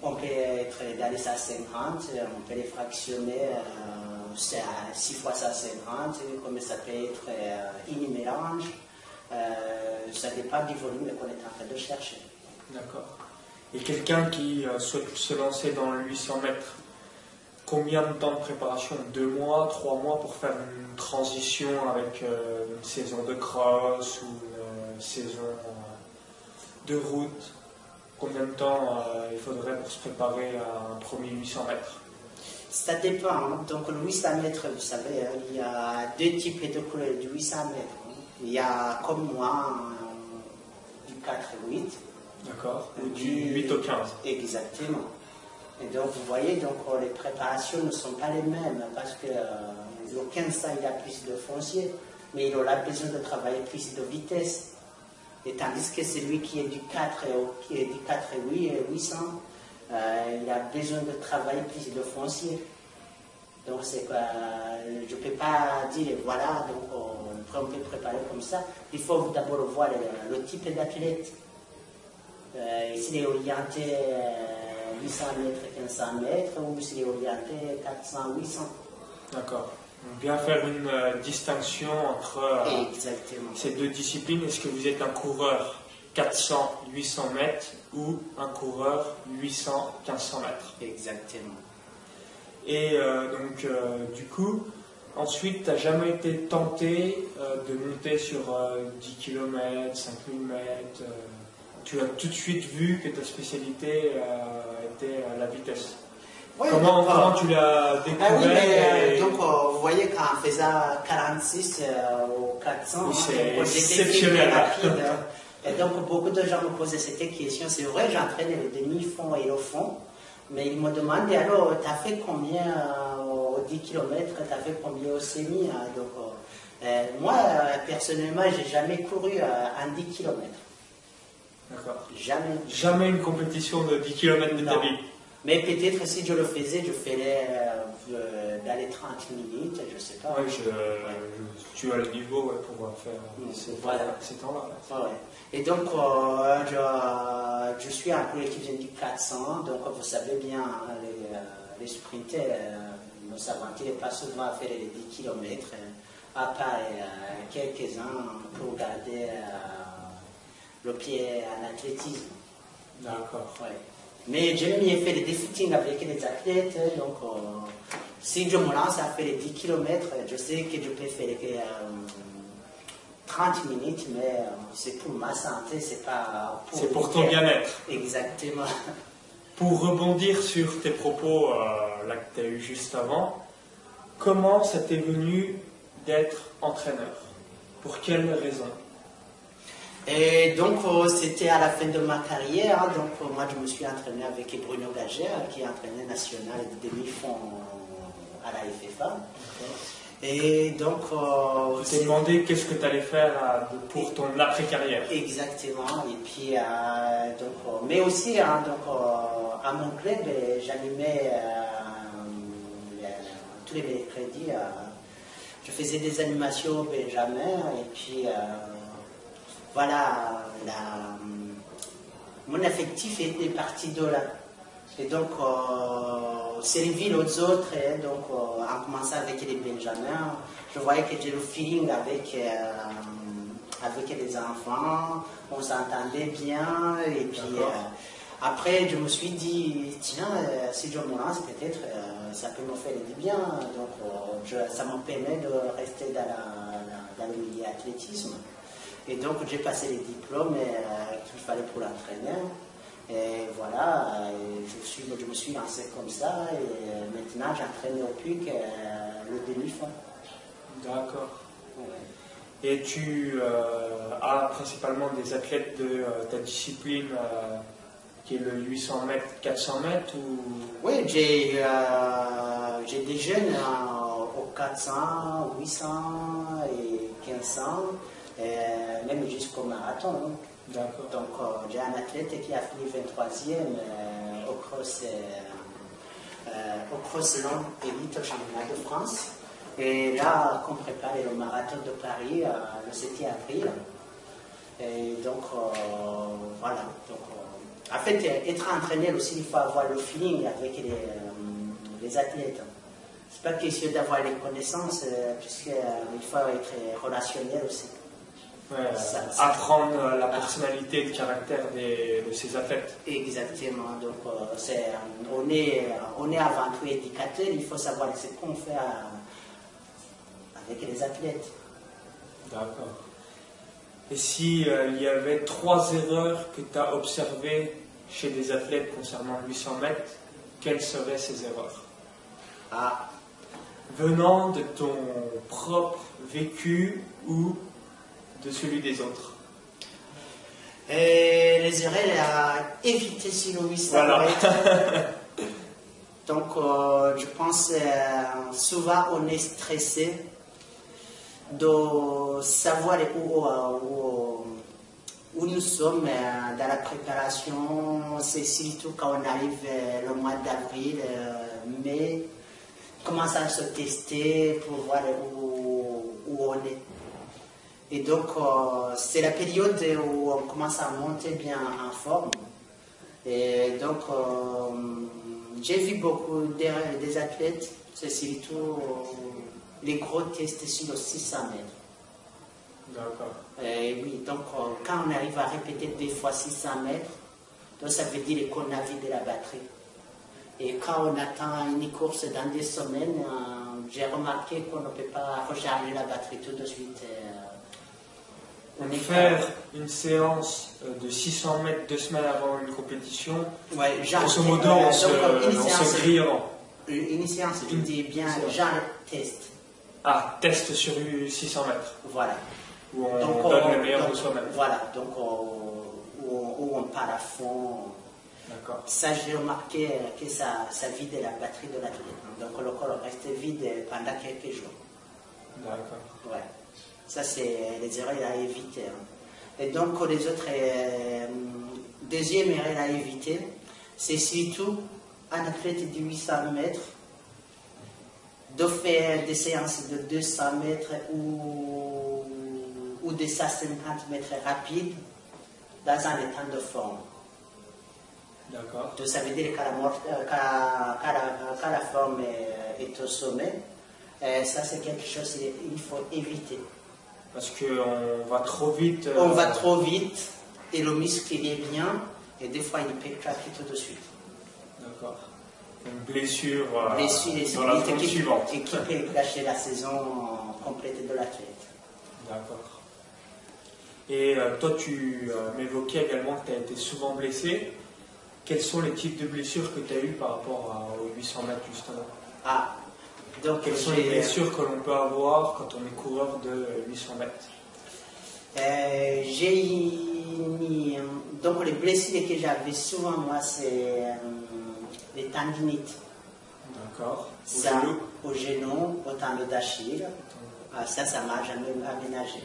[0.04, 6.60] on peut être dans les 150, on peut les fractionner à 6 fois 150, comme
[6.60, 7.30] ça peut être
[7.90, 8.66] une mélange.
[10.14, 12.18] ça dépend du volume qu'on est en train de chercher.
[12.70, 13.18] D'accord.
[13.74, 16.76] Et quelqu'un qui souhaite se lancer dans le 800 mètres,
[17.66, 18.96] combien de temps de préparation?
[19.14, 24.26] Deux mois, trois mois pour faire une transition avec euh, une saison de cross ou
[24.26, 27.52] une euh, saison euh, de route?
[28.18, 32.00] Combien de temps il faudrait pour se préparer à un premier 800 mètres?
[32.70, 33.28] Ça dépend.
[33.30, 33.66] Hein.
[33.68, 37.28] Donc le 800 mètres, vous savez, hein, il y a deux types de couleurs du
[37.28, 37.80] 800 mètres.
[38.08, 38.14] Hein.
[38.42, 39.76] Il y a comme moi
[41.10, 41.98] du 4 et 8.
[42.46, 42.92] D'accord.
[43.04, 43.96] Ou du 8 au 15.
[44.24, 45.00] Exactement.
[45.82, 49.28] Et donc, vous voyez, donc, euh, les préparations ne sont pas les mêmes parce que
[49.28, 49.44] euh,
[50.14, 51.94] le 1500, il a plus de foncier,
[52.34, 54.72] mais il aura besoin de travailler plus de vitesse.
[55.46, 57.26] Et tandis que celui qui est du 4
[57.72, 59.16] et, du 4 et 8, 800,
[59.92, 62.66] euh, il a besoin de travailler plus de foncier.
[63.68, 64.18] Donc, quoi
[65.08, 67.02] je ne peux pas dire, voilà, donc
[67.54, 68.64] on, peut préparer comme ça.
[68.94, 69.90] Il faut d'abord voir
[70.30, 71.32] le, type d'athlète.
[72.96, 73.82] S'il est orienté
[75.06, 78.62] 800 mètres, 1500 mètres, ou c'est orienté 400, 800.
[79.34, 79.72] D'accord.
[80.20, 82.84] Bien faire une euh, distinction entre euh,
[83.56, 84.44] ces deux disciplines.
[84.44, 85.80] Est-ce que vous êtes un coureur
[86.14, 90.74] 400, 800 mètres ou un coureur 800, 1500 mètres?
[90.82, 91.56] Exactement.
[92.68, 93.68] Et euh, donc,
[94.16, 94.66] du coup,
[95.16, 97.28] ensuite, tu n'as jamais été tenté
[97.68, 98.58] de monter sur
[99.02, 101.04] 10 km, 5000 mètres
[101.86, 104.65] tu as tout de suite vu que ta spécialité euh,
[104.96, 105.96] était la vitesse.
[106.58, 110.64] comment, tu l'as découvert ah euh, Donc, euh, vous voyez, quand on faisait
[111.08, 111.84] 46
[112.38, 114.50] ou 400, oui, hein, c'est exceptionnel.
[114.54, 115.70] Rapide, hein.
[115.70, 117.68] et donc, beaucoup de gens me posaient cette question.
[117.70, 119.98] C'est vrai, j'entraîne les demi-fonds et le fond,
[120.52, 122.64] mais ils me demandaient alors, tu as fait combien
[123.28, 125.88] aux 10 km Tu as fait combien au semi hein?
[125.96, 126.08] Donc,
[126.86, 130.38] Euh, moi, euh, personnellement, j'ai jamais couru euh, un 10 km.
[131.72, 132.08] D'accord.
[132.18, 132.56] Jamais.
[132.70, 134.82] Jamais une compétition de 10 km de ta Non.
[134.82, 134.98] vie.
[135.44, 140.00] Mais peut-être si je le faisais, je ferais euh, euh, dans les 30 minutes, je
[140.02, 140.30] sais pas.
[140.30, 144.16] Ouais, je, je- tu as le niveau ouais, pour faire Mm, ces, voilà.
[144.22, 144.70] ces temps-là.
[144.90, 145.04] là.
[145.04, 145.10] Ouais.
[145.54, 150.94] Et donc, euh, je, je suis un l'équipe du 400, donc vous savez bien, hein,
[151.04, 151.40] les, euh,
[151.80, 155.68] les sprinters euh, ne s'aventurent pas souvent à faire les 10 km,
[156.36, 157.04] à part euh,
[157.54, 158.26] quelques-uns
[158.58, 159.75] pour garder euh,
[160.86, 162.30] le pied en athlétisme.
[163.02, 163.54] D'accord.
[163.62, 163.76] Ouais.
[164.28, 167.28] Mais j'aime bien faire des footings avec les athlètes, donc euh,
[168.22, 171.38] si je me lance à faire les 10 km, je sais que je peux faire
[171.44, 171.90] euh,
[173.28, 176.80] 30 minutes, mais euh, c'est pour ma santé, c'est pas pour...
[176.80, 177.70] C'est pour ton bien-être.
[177.90, 178.66] Exactement.
[179.58, 183.46] Pour rebondir sur tes propos euh, là que tu as eu juste avant,
[184.18, 185.56] comment ça t'est venu
[186.06, 187.16] d'être entraîneur?
[187.84, 188.66] Pour quelle raison?
[190.08, 192.88] Et donc, c'était à la fin de ma carrière.
[192.96, 197.36] Donc, moi, je me suis entraîné avec Bruno Gagère, qui est entraîneur national de demi-fond
[198.46, 199.18] à la FFA.
[200.24, 205.04] Et donc, euh, t'ai c'est- demandé qu'est-ce que tu allais faire euh, pour ton après-carrière.
[205.12, 206.04] Exactement.
[206.10, 206.60] Et puis, euh,
[207.40, 210.20] donc, mais aussi, hein, donc, euh, à mon club,
[210.66, 211.32] j'animais
[213.66, 214.52] tous les mercredis.
[215.66, 217.74] je faisais des animations au Benjamin.
[217.82, 218.26] Et puis,
[219.76, 221.18] voilà, la-
[222.48, 224.22] mon affectif était parti de là.
[224.98, 230.36] Et donc, euh, servir aux autres, et donc, euh, en commençant avec les Benjamins,
[230.74, 232.74] je voyais que j'ai le feeling avec, euh,
[233.84, 237.66] avec les enfants, on s'entendait bien, et puis euh,
[238.42, 242.64] après, je me suis dit, tiens, euh, si je me lance, peut-être euh, ça peut
[242.64, 243.38] me faire du bien,
[243.76, 244.08] donc euh,
[244.46, 248.36] je- ça me permet de rester dans, la- la- dans le milieu athlétisme.
[249.08, 252.46] Et donc, j'ai passé les diplômes euh, qu'il fallait pour l'entraîneur.
[253.10, 256.48] Et voilà, et je, suis, je me suis lancé comme ça.
[256.54, 258.52] Et euh, maintenant, j'entraîne au PUC euh,
[259.30, 259.90] le demi-fond.
[260.84, 261.42] D'accord.
[262.64, 267.10] Et tu euh, as principalement des athlètes de ta discipline
[268.26, 270.40] qui est le 800 mètres, 400 mètres ou...
[270.84, 271.62] Oui, j'ai
[273.06, 274.92] des jeunes euh, au 400,
[275.60, 275.88] 800
[276.72, 277.62] et 1500,
[278.40, 280.10] euh, même jusqu'au marathon.
[280.10, 280.32] hein.
[280.70, 281.06] D'accord.
[281.12, 285.04] Donc, euh, j'ai un athlète qui a fini 23e euh, au cross,
[286.48, 289.28] au cross long élite au championnat de France.
[289.78, 292.44] Et là, qu'on prépare le marathon de Paris
[292.88, 293.70] le 7 avril.
[294.80, 295.68] Et donc, euh,
[296.60, 296.84] voilà.
[297.10, 302.02] Donc, euh, en fait, être entraîneur aussi, il faut avoir le feeling avec les, euh,
[302.02, 302.62] les athlètes.
[303.32, 305.06] C'est pas question d'avoir les connaissances,
[305.40, 305.74] puisqu'il
[306.22, 307.86] faut être relationnel aussi.
[308.72, 312.96] Ouais, euh, Ça- ça- apprendre euh, la personnalité et le caractère des- de ces athlètes.
[313.06, 313.92] Exactement.
[314.02, 318.28] Donc, euh, c'est, euh, on, est, on est avant tout éducateur, il faut savoir ce
[318.40, 321.46] qu'on fait euh, avec les athlètes.
[322.52, 322.98] D'accord.
[324.10, 327.76] Et si euh, il y avait trois erreurs que tu as observées
[328.10, 330.12] chez des athlètes concernant le 800 mètres,
[330.62, 331.84] quelles seraient ces erreurs?
[332.72, 333.10] Ah,
[333.98, 334.96] Venant de ton
[335.48, 336.00] propre
[336.34, 337.56] vécu ou
[338.46, 339.36] de celui des autres
[340.90, 344.28] et les erreurs à éviter 800 Voilà.
[346.28, 350.14] Donc, euh, je pense euh, souvent on est stressé
[351.52, 354.46] de savoir où, où,
[355.36, 358.02] où nous sommes euh, dans la préparation.
[358.22, 359.60] C'est surtout quand on arrive
[360.08, 360.98] le mois d'avril,
[361.84, 362.28] mai,
[363.04, 365.02] commence à se tester pour voir
[365.36, 366.78] où, où on est.
[367.92, 372.32] Et donc, euh, c'est la période où on commence à monter bien en forme.
[373.26, 375.06] Et donc, euh,
[375.62, 381.38] j'ai vu beaucoup des, des athlètes, c'est surtout euh, les gros tests sur le 600
[381.52, 382.96] mètres.
[382.96, 383.36] D'accord.
[383.64, 384.40] Et oui, donc
[384.86, 387.10] quand on arrive à répéter deux fois 600 mètres,
[387.82, 389.58] donc ça veut dire qu'on a vidé la batterie.
[390.60, 393.26] Et quand on attend une course dans des semaines,
[393.92, 397.02] j'ai remarqué qu'on ne peut pas recharger la batterie tout de suite.
[398.82, 403.46] Euh, on est Faire une séance euh, de 600 mètres deux semaines avant une compétition,
[403.76, 406.50] Ouais, grosso modo, euh, on donc, se, euh, une on se séance- grille avant.
[406.88, 408.68] Une séance, je dis bien, genre
[409.10, 409.44] test.
[410.04, 410.94] Ah, test sur
[411.30, 412.36] 600 mètres, Voilà.
[412.94, 414.44] où on Donc, donne on- le meilleur de soi-même.
[414.54, 417.80] Voilà, donc on- où, on- où on part à fond.
[418.48, 418.84] D'accord.
[418.86, 419.90] Ça, j'ai remarqué
[420.22, 422.04] que ça, ça vide la batterie de l'athlète.
[422.40, 424.70] Donc le corps reste vide pendant quelques jours.
[425.58, 426.32] D'accord.
[426.32, 426.44] Ouais.
[427.08, 428.84] Ça, c'est les erreurs à éviter.
[428.88, 429.06] hein.
[429.60, 431.28] Et donc, les autres, euh,
[432.04, 433.40] deuxième erreur à éviter,
[433.96, 434.80] c'est surtout
[435.32, 436.82] un athlète de 800 mètres
[438.58, 442.24] de faire des séances de 200 mètres ou,
[443.04, 444.94] ou de 150 mètres rapides
[445.86, 446.98] dans un état de forme.
[448.52, 448.94] D'accord.
[448.98, 450.26] Donc, ça veut dire qu'à la, euh,
[451.72, 453.54] la- forme est, est au sommet.
[454.24, 456.60] Euh, ça, c'est quelque chose qu'il faut éviter.
[457.36, 459.06] Parce qu'on va trop vite.
[459.08, 460.32] euh, On va trop vite
[460.74, 462.02] et le muscle il est bien
[462.42, 464.00] et des fois il peut craquer tout de suite.
[464.80, 465.18] D'accord.
[465.86, 468.50] Une blessure, euh, Blessure dans la qui, suivante.
[468.54, 469.90] et qui peut gâcher la saison
[470.64, 471.62] complète de l'athlète.
[472.28, 472.82] D'accord.
[474.10, 477.74] Et euh, toi, tu euh, m'évoquais également que tu as été souvent blessé.
[478.46, 481.44] Quels sont les types de blessures que tu as eues par rapport à- aux 800
[481.48, 482.06] mètres, justement?
[482.46, 482.76] Ah,
[483.44, 487.16] donc Quelles sont les blessures que l'on peut avoir quand on est coureur de 800
[487.20, 487.32] mètres
[488.58, 490.98] Euh, j'ai mis,
[491.44, 494.14] donc les blessures que j'avais souvent moi c'est euh,
[495.16, 495.94] les tendinites.
[496.74, 497.30] D'accord.
[497.30, 500.06] Au Ça, genou au genou, au tendon d'Achille.
[500.74, 502.42] Ah, ça, ça m'a jamais aménagé.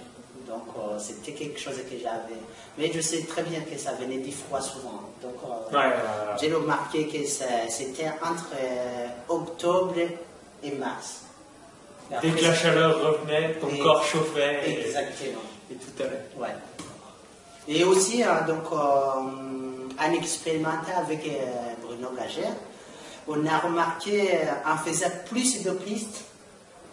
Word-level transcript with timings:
Donc 0.48 0.64
euh, 0.76 0.98
c'était 0.98 1.32
quelque 1.32 1.60
chose 1.60 1.76
que 1.88 1.96
j'avais. 2.02 2.40
Mais 2.76 2.90
je 2.92 3.00
sais 3.00 3.22
très 3.22 3.42
bien 3.44 3.60
que 3.60 3.78
ça 3.78 3.92
venait 3.92 4.18
du 4.18 4.32
froid 4.32 4.60
souvent. 4.60 5.02
Donc 5.22 5.36
euh, 5.44 5.76
Ouais, 5.76 5.94
j'ai 6.40 6.52
remarqué 6.52 7.06
que 7.06 7.24
c'était 7.68 8.08
entre 8.22 8.50
octobre 9.28 9.94
et 10.62 10.72
mars. 10.72 11.22
dès 12.10 12.16
Après, 12.16 12.30
que 12.30 12.42
la 12.44 12.54
chaleur 12.54 13.00
revenait, 13.02 13.54
ton 13.60 13.68
Et- 13.68 13.78
corps 13.78 14.04
chauffait 14.04 14.60
et, 14.68 14.86
Exactement. 14.86 15.40
et 15.70 15.74
tout 15.74 16.02
allait. 16.02 16.26
Ouais. 16.36 16.54
Et 17.68 17.84
aussi, 17.84 18.22
hein, 18.22 18.44
donc, 18.46 18.64
euh, 18.72 18.76
en 18.76 20.12
expérimentant 20.12 20.96
avec 20.98 21.24
euh, 21.26 21.74
Bruno 21.84 22.10
Gagère, 22.16 22.54
on 23.28 23.46
a 23.46 23.58
remarqué, 23.58 24.30
euh, 24.32 24.44
en 24.66 24.76
faisant 24.76 25.10
plus 25.28 25.62
de 25.62 25.70
pistes, 25.72 26.24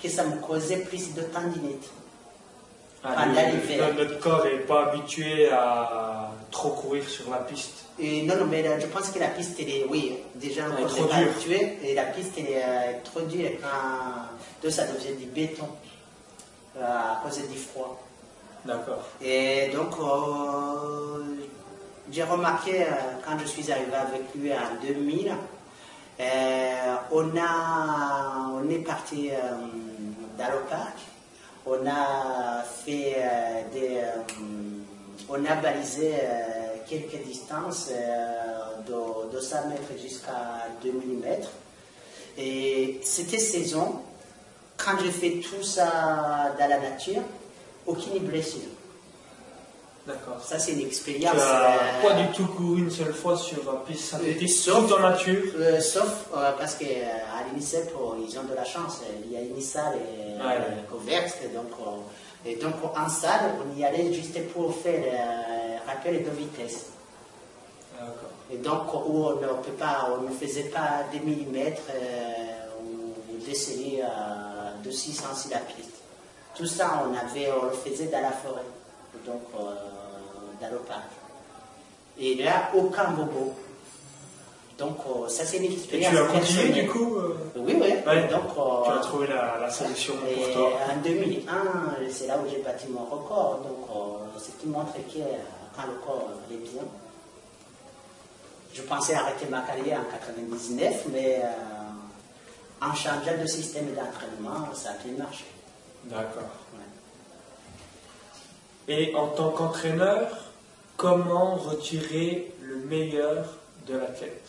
que 0.01 0.07
ça 0.09 0.23
me 0.25 0.35
causait 0.39 0.77
plus 0.77 1.13
de 1.15 1.21
tendinite. 1.21 1.89
Ah, 1.89 1.89
Pendant 1.89 1.95
le- 1.95 1.95
l'hiver. 1.95 1.95
le- 1.95 2.86
notre 3.03 4.19
corps 4.19 4.43
n'est 4.43 4.59
pas 4.59 4.87
habitué 4.87 5.49
à 5.49 6.31
trop 6.51 6.69
courir 6.71 7.07
sur 7.07 7.29
la 7.29 7.37
piste. 7.37 7.85
Et 7.99 8.23
non, 8.23 8.35
non, 8.37 8.45
mais 8.45 8.61
là, 8.61 8.79
je 8.79 8.87
pense 8.87 9.09
que 9.09 9.19
la 9.19 9.29
piste, 9.29 9.55
elle 9.59 9.69
est, 9.69 9.85
oui, 9.89 10.17
déjà, 10.35 10.63
Elle 10.65 10.81
est 10.81 10.85
on 10.85 10.87
trop 10.87 11.05
pas 11.05 11.15
habitué, 11.15 11.77
et 11.83 11.95
la 11.95 12.05
piste, 12.05 12.33
elle 12.37 12.45
est 12.45 12.63
euh, 12.63 12.93
trop 13.03 13.21
dure, 13.21 13.49
quand 13.61 14.63
donc 14.63 14.71
ça 14.71 14.85
devient 14.85 15.15
du 15.17 15.25
béton, 15.25 15.67
euh, 16.77 16.83
à 16.83 17.21
cause 17.23 17.39
du 17.47 17.57
froid. 17.57 17.99
D'accord. 18.65 19.03
Et 19.21 19.69
donc, 19.73 19.93
euh, 19.99 21.23
j'ai 22.11 22.23
remarqué 22.23 22.83
euh, 22.83 22.85
quand 23.25 23.37
je 23.39 23.45
suis 23.45 23.71
arrivé 23.71 23.95
avec 23.95 24.23
lui 24.35 24.51
en 24.51 24.85
2000, 24.85 25.31
euh, 26.19 26.95
on, 27.11 27.29
a, 27.37 28.51
on 28.53 28.69
est 28.69 28.79
parti 28.79 29.29
euh, 29.31 29.35
dans 30.37 30.51
le 30.51 30.59
parc, 30.69 30.97
on 31.67 31.85
a 31.85 32.63
fait 32.63 33.15
euh, 33.17 33.61
euh, 33.75 34.21
on 35.29 35.45
a 35.45 35.55
balisé 35.55 36.13
euh, 36.13 36.75
quelques 36.87 37.21
distances 37.23 37.89
de, 38.87 39.35
de 39.35 39.39
100 39.39 39.67
mètres 39.67 40.01
jusqu'à 40.01 40.67
2000 40.81 41.19
mètres. 41.19 41.51
Et 42.37 42.99
c'était 43.03 43.39
saison. 43.39 43.99
Quand 44.77 44.97
j'ai 45.03 45.11
fait 45.11 45.39
tout 45.41 45.63
ça 45.63 46.55
dans 46.57 46.69
la 46.69 46.77
nature, 46.77 47.23
aucune 47.85 48.19
blessure. 48.19 48.69
D'accord. 50.07 50.41
Ça, 50.41 50.57
c'est 50.57 50.71
une 50.71 50.87
expérience. 50.87 51.35
euh, 51.37 52.01
pas 52.07 52.13
du 52.13 52.27
tout 52.31 52.45
couru 52.47 52.79
une 52.79 52.89
seule 52.91 53.13
fois 53.13 53.35
sur 53.37 53.57
euh, 53.69 53.73
piste 53.85 54.05
synthétique, 54.11 54.49
sauf- 54.49 54.87
tout 54.87 54.93
en 54.93 54.99
nature. 54.99 55.43
euh, 55.57 55.81
sauf 55.81 56.27
euh, 56.35 56.53
parce 56.57 56.75
qu'à 56.75 56.85
l'INICEP, 57.51 57.91
euh, 57.93 58.15
ils 58.25 58.39
ont 58.39 58.43
de 58.43 58.53
la 58.55 58.63
chance. 58.63 59.01
Il 59.25 59.31
y 59.33 59.35
a 59.35 59.41
une 59.41 59.59
salle 59.59 59.95
et, 59.97 60.41
Ouais. 60.41 60.55
euh, 60.59 60.89
couverte. 60.89 61.37
Donc, 61.53 61.71
euh, 61.85 62.49
et 62.49 62.55
donc, 62.55 62.75
en 62.95 63.09
salle, 63.09 63.55
on 63.61 63.77
y 63.77 63.83
allait 63.83 64.13
juste 64.13 64.41
pour 64.53 64.73
faire 64.75 65.03
euh, 65.03 65.77
rappel 65.85 66.23
de 66.23 66.29
vitesse. 66.29 66.85
D'accord. 67.99 68.13
Et 68.49 68.57
donc, 68.57 68.93
où 68.93 69.25
on 69.25 69.35
ne, 69.35 69.47
peut 69.61 69.71
pas, 69.77 70.07
on 70.17 70.21
ne 70.21 70.29
faisait 70.33 70.69
pas 70.69 71.03
des 71.11 71.19
millimètres 71.19 71.81
euh, 71.93 72.79
ou 72.81 73.37
des 73.45 73.55
séries 73.55 73.99
euh, 74.01 74.81
de 74.85 74.89
600 74.89 75.35
sur 75.35 75.51
la 75.51 75.57
piste. 75.57 75.89
Tout 76.55 76.65
ça, 76.65 77.03
on, 77.03 77.13
avait, 77.13 77.49
on 77.51 77.65
le 77.65 77.71
faisait 77.71 78.05
dans 78.05 78.21
la 78.21 78.31
forêt, 78.31 78.61
donc 79.25 79.41
euh, 79.59 79.73
parc. 80.87 81.03
Et 82.19 82.35
là, 82.35 82.69
aucun 82.75 83.11
bobo. 83.11 83.53
Donc, 84.77 84.97
euh, 85.07 85.27
ça, 85.27 85.43
c'est 85.45 85.57
une 85.57 85.63
Et 85.65 85.73
expérience. 85.73 86.11
tu 86.11 86.17
as 86.17 86.25
continué 86.27 86.69
du 86.69 86.87
coup 86.87 87.15
euh, 87.17 87.35
Oui, 87.55 87.75
oui. 87.81 87.93
Ouais. 88.05 88.27
Donc, 88.27 88.43
euh, 88.57 88.83
Tu 88.85 88.91
as 88.91 88.97
trouvé 89.01 89.27
la, 89.27 89.57
la 89.59 89.71
solution 89.71 90.13
et 90.29 90.35
pour 90.35 90.53
toi. 90.53 90.79
en 90.93 90.97
2001, 91.01 91.51
c'est 92.11 92.27
là 92.27 92.37
où 92.37 92.47
j'ai 92.49 92.61
bâti 92.61 92.87
mon 92.89 93.05
record. 93.05 93.61
Donc, 93.63 93.87
ce 94.39 94.51
qui 94.61 94.67
montre 94.67 94.93
que 94.93 95.19
quand 95.75 95.87
le 95.87 95.93
corps 96.05 96.29
est 96.51 96.55
bien, 96.57 96.83
je 98.73 98.81
pensais 98.83 99.15
arrêter 99.15 99.47
ma 99.49 99.61
carrière 99.61 99.99
en 100.01 100.11
99, 100.11 101.05
mais 101.11 101.41
en 102.79 102.93
changeant 102.93 103.37
de 103.41 103.47
système 103.47 103.87
d'entraînement, 103.95 104.71
ça 104.75 104.91
a 104.91 104.93
pu 104.93 105.09
marcher. 105.09 105.45
D'accord. 106.03 106.43
Ouais. 108.87 108.93
Et 108.95 109.15
en 109.15 109.27
tant 109.29 109.49
qu'entraîneur, 109.49 110.27
comment 110.97 111.55
retirer 111.55 112.51
le 112.61 112.75
meilleur 112.77 113.45
de 113.87 113.97
l'athlète. 113.97 114.43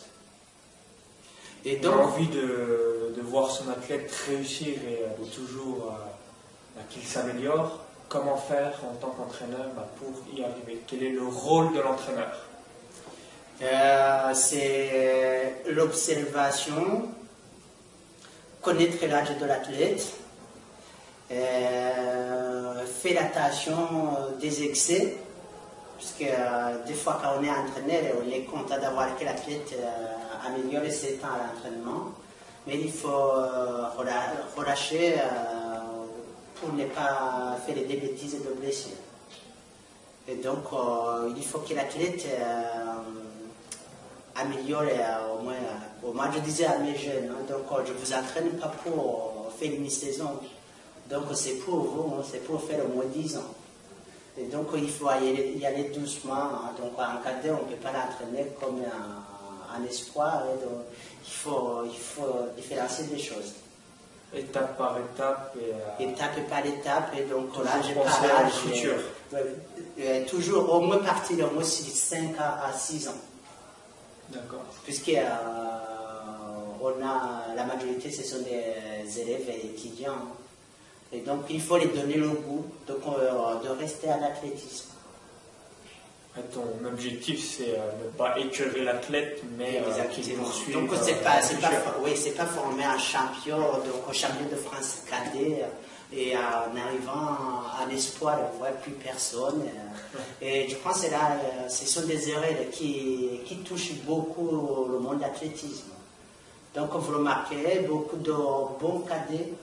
Et 1.63 1.77
Donc, 1.77 1.93
donc, 1.93 2.07
envie 2.07 2.27
de, 2.27 3.13
de 3.15 3.21
voir 3.21 3.51
son 3.51 3.69
athlète 3.69 4.11
réussir 4.27 4.75
et 4.87 5.03
euh, 5.03 5.23
de 5.23 5.25
toujours 5.29 5.87
euh, 5.87 6.05
bah, 6.75 6.81
qu'il 6.89 7.03
s'améliore. 7.03 7.79
Comment 8.07 8.37
faire 8.37 8.73
en 8.89 8.95
tant 8.95 9.09
qu'entraîneur 9.09 9.67
bah, 9.75 9.87
pour 9.99 10.11
y 10.35 10.43
arriver? 10.43 10.81
Quel 10.87 11.03
est 11.03 11.11
le 11.11 11.27
rôle 11.27 11.73
de 11.73 11.79
l'entraîneur? 11.79 12.33
Euh, 13.61 14.33
c'est 14.33 15.63
l'observation, 15.67 17.09
connaître 18.61 19.05
l'âge 19.05 19.37
de 19.37 19.45
l'athlète, 19.45 20.13
euh, 21.31 22.85
faire 22.85 23.21
attention 23.21 23.77
des 24.39 24.63
excès, 24.63 25.17
parce 25.99 26.13
que 26.13 26.23
euh, 26.23 26.85
des 26.87 26.93
fois 26.93 27.19
quand 27.21 27.31
on 27.37 27.43
est 27.43 27.49
entraîneur, 27.49 28.15
on 28.25 28.31
est 28.31 28.43
content 28.43 28.79
d'avoir 28.79 29.17
que 29.17 29.25
l'athlète 29.25 29.73
euh, 29.73 30.47
améliore 30.47 30.89
ses 30.89 31.15
temps 31.15 31.27
à 31.27 31.53
l'entraînement, 31.53 32.13
mais 32.65 32.79
il 32.79 32.89
faut 32.91 33.09
euh, 33.09 33.89
relâcher 34.55 35.15
euh, 35.15 35.79
pour 36.55 36.71
ne 36.71 36.85
pas 36.85 37.57
faire 37.65 37.75
des 37.75 37.97
bêtises 37.97 38.35
et 38.35 38.39
de 38.39 38.53
blessures. 38.53 38.91
Et 40.25 40.35
donc, 40.35 40.63
euh, 40.71 41.33
il 41.35 41.43
faut 41.43 41.59
que 41.59 41.73
l'athlète 41.73 42.25
euh, 42.27 42.93
améliore 44.35 44.83
euh, 44.83 45.35
au 45.37 45.43
moins, 45.43 45.53
euh, 45.53 46.13
moins 46.13 46.31
je 46.33 46.39
disais 46.39 46.65
à 46.65 46.77
mes 46.77 46.95
jeunes, 46.95 47.29
hein, 47.29 47.43
donc 47.49 47.65
euh, 47.77 47.83
je 47.85 47.91
vous 47.91 48.13
entraîne 48.13 48.51
pas 48.51 48.71
pour 48.85 49.47
euh, 49.47 49.59
faire 49.59 49.73
une 49.73 49.89
saison, 49.89 50.39
donc 51.09 51.23
c'est 51.33 51.55
pour 51.55 51.79
vous, 51.79 52.15
hein, 52.15 52.23
c'est 52.29 52.45
pour 52.45 52.61
faire 52.61 52.85
au 52.85 52.95
moins 52.95 53.05
10 53.13 53.35
ans. 53.35 53.53
Et 54.39 54.45
donc 54.45 54.67
il 54.75 54.89
faut 54.89 55.09
y 55.09 55.65
aller, 55.65 55.91
doucement, 55.93 56.33
hein. 56.35 56.71
donc 56.79 56.93
en 56.97 57.21
cadet 57.23 57.51
on 57.51 57.65
ne 57.65 57.69
peut 57.75 57.81
pas 57.81 57.91
l'entraîner 57.91 58.47
comme 58.59 58.79
un, 58.79 59.77
un 59.77 59.83
espoir, 59.85 60.43
et 60.45 60.63
donc, 60.63 60.85
il, 61.25 61.31
faut, 61.31 61.81
il 61.85 61.97
faut 61.97 62.47
différencier 62.55 63.05
des 63.05 63.19
choses. 63.19 63.53
Étape 64.33 64.77
par 64.77 64.95
étape 64.97 65.55
et, 65.59 65.73
euh, 65.73 66.09
Étape 66.11 66.47
par 66.47 66.63
étape, 66.65 67.11
et 67.17 67.23
donc 67.23 67.51
pas 67.51 67.61
à 67.71 67.77
l'âge, 67.77 68.63
le 68.65 68.71
futur. 68.71 68.93
euh, 69.33 69.43
euh, 69.99 70.25
toujours 70.27 70.71
au 70.73 70.81
moins 70.81 70.99
partir 70.99 71.47
au 71.49 71.55
moins 71.55 71.63
5 71.63 72.35
à 72.39 72.71
6 72.71 73.07
ans. 73.09 73.13
D'accord. 74.29 74.61
puisque 74.83 75.09
euh, 75.09 75.23
on 76.79 77.03
a 77.03 77.55
la 77.55 77.63
majorité 77.65 78.11
ce 78.11 78.21
sont 78.23 78.43
des 78.43 79.19
élèves 79.21 79.49
et 79.49 79.65
étudiants 79.65 80.21
Et 81.11 81.21
donc, 81.21 81.45
il 81.49 81.61
faut 81.61 81.77
les 81.77 81.87
donner 81.87 82.15
le 82.15 82.29
goût 82.29 82.65
de, 82.87 82.93
de 82.93 83.69
rester 83.79 84.09
à 84.09 84.17
l'athlétisme. 84.17 84.89
Ton 86.53 86.85
objectif, 86.87 87.57
c'est 87.57 87.71
euh, 87.71 87.91
ne 88.05 88.09
pas 88.11 88.39
écœurer 88.39 88.83
l'athlète, 88.83 89.43
mais 89.57 89.81
euh, 89.85 90.03
qu'il 90.05 90.35
poursuive. 90.35 90.73
Donc, 90.73 90.91
c'est 91.01 91.21
pas, 91.21 91.39
pas, 91.59 91.95
oui, 92.01 92.11
pas 92.37 92.45
former 92.45 92.85
un 92.85 92.97
champion, 92.97 93.57
donc 93.57 94.07
un 94.07 94.13
champion 94.13 94.45
de 94.49 94.55
France 94.55 94.99
cadet 95.09 95.65
et 96.13 96.35
en 96.35 96.75
arrivant 96.75 97.35
à 97.77 97.85
l'espoir, 97.89 98.39
on 98.39 98.53
ne 98.53 98.59
voit 98.59 98.69
plus 98.69 98.93
personne. 98.93 99.63
Et 100.41 100.67
je 100.69 100.75
pense 100.75 101.01
que 101.01 101.11
là, 101.11 101.37
ce 101.67 101.85
sont 101.85 102.05
des 102.07 102.29
erreurs 102.29 102.69
qui, 102.71 103.41
qui 103.45 103.57
touchent 103.57 103.93
beaucoup 104.05 104.87
le 104.91 104.99
monde 104.99 105.17
de 105.17 105.23
l'athlétisme. 105.23 105.89
Donc, 106.73 106.91
vous 106.93 107.17
remarquez, 107.17 107.85
beaucoup 107.87 108.17
de 108.17 108.31
bons 108.31 109.03
cadets. 109.07 109.53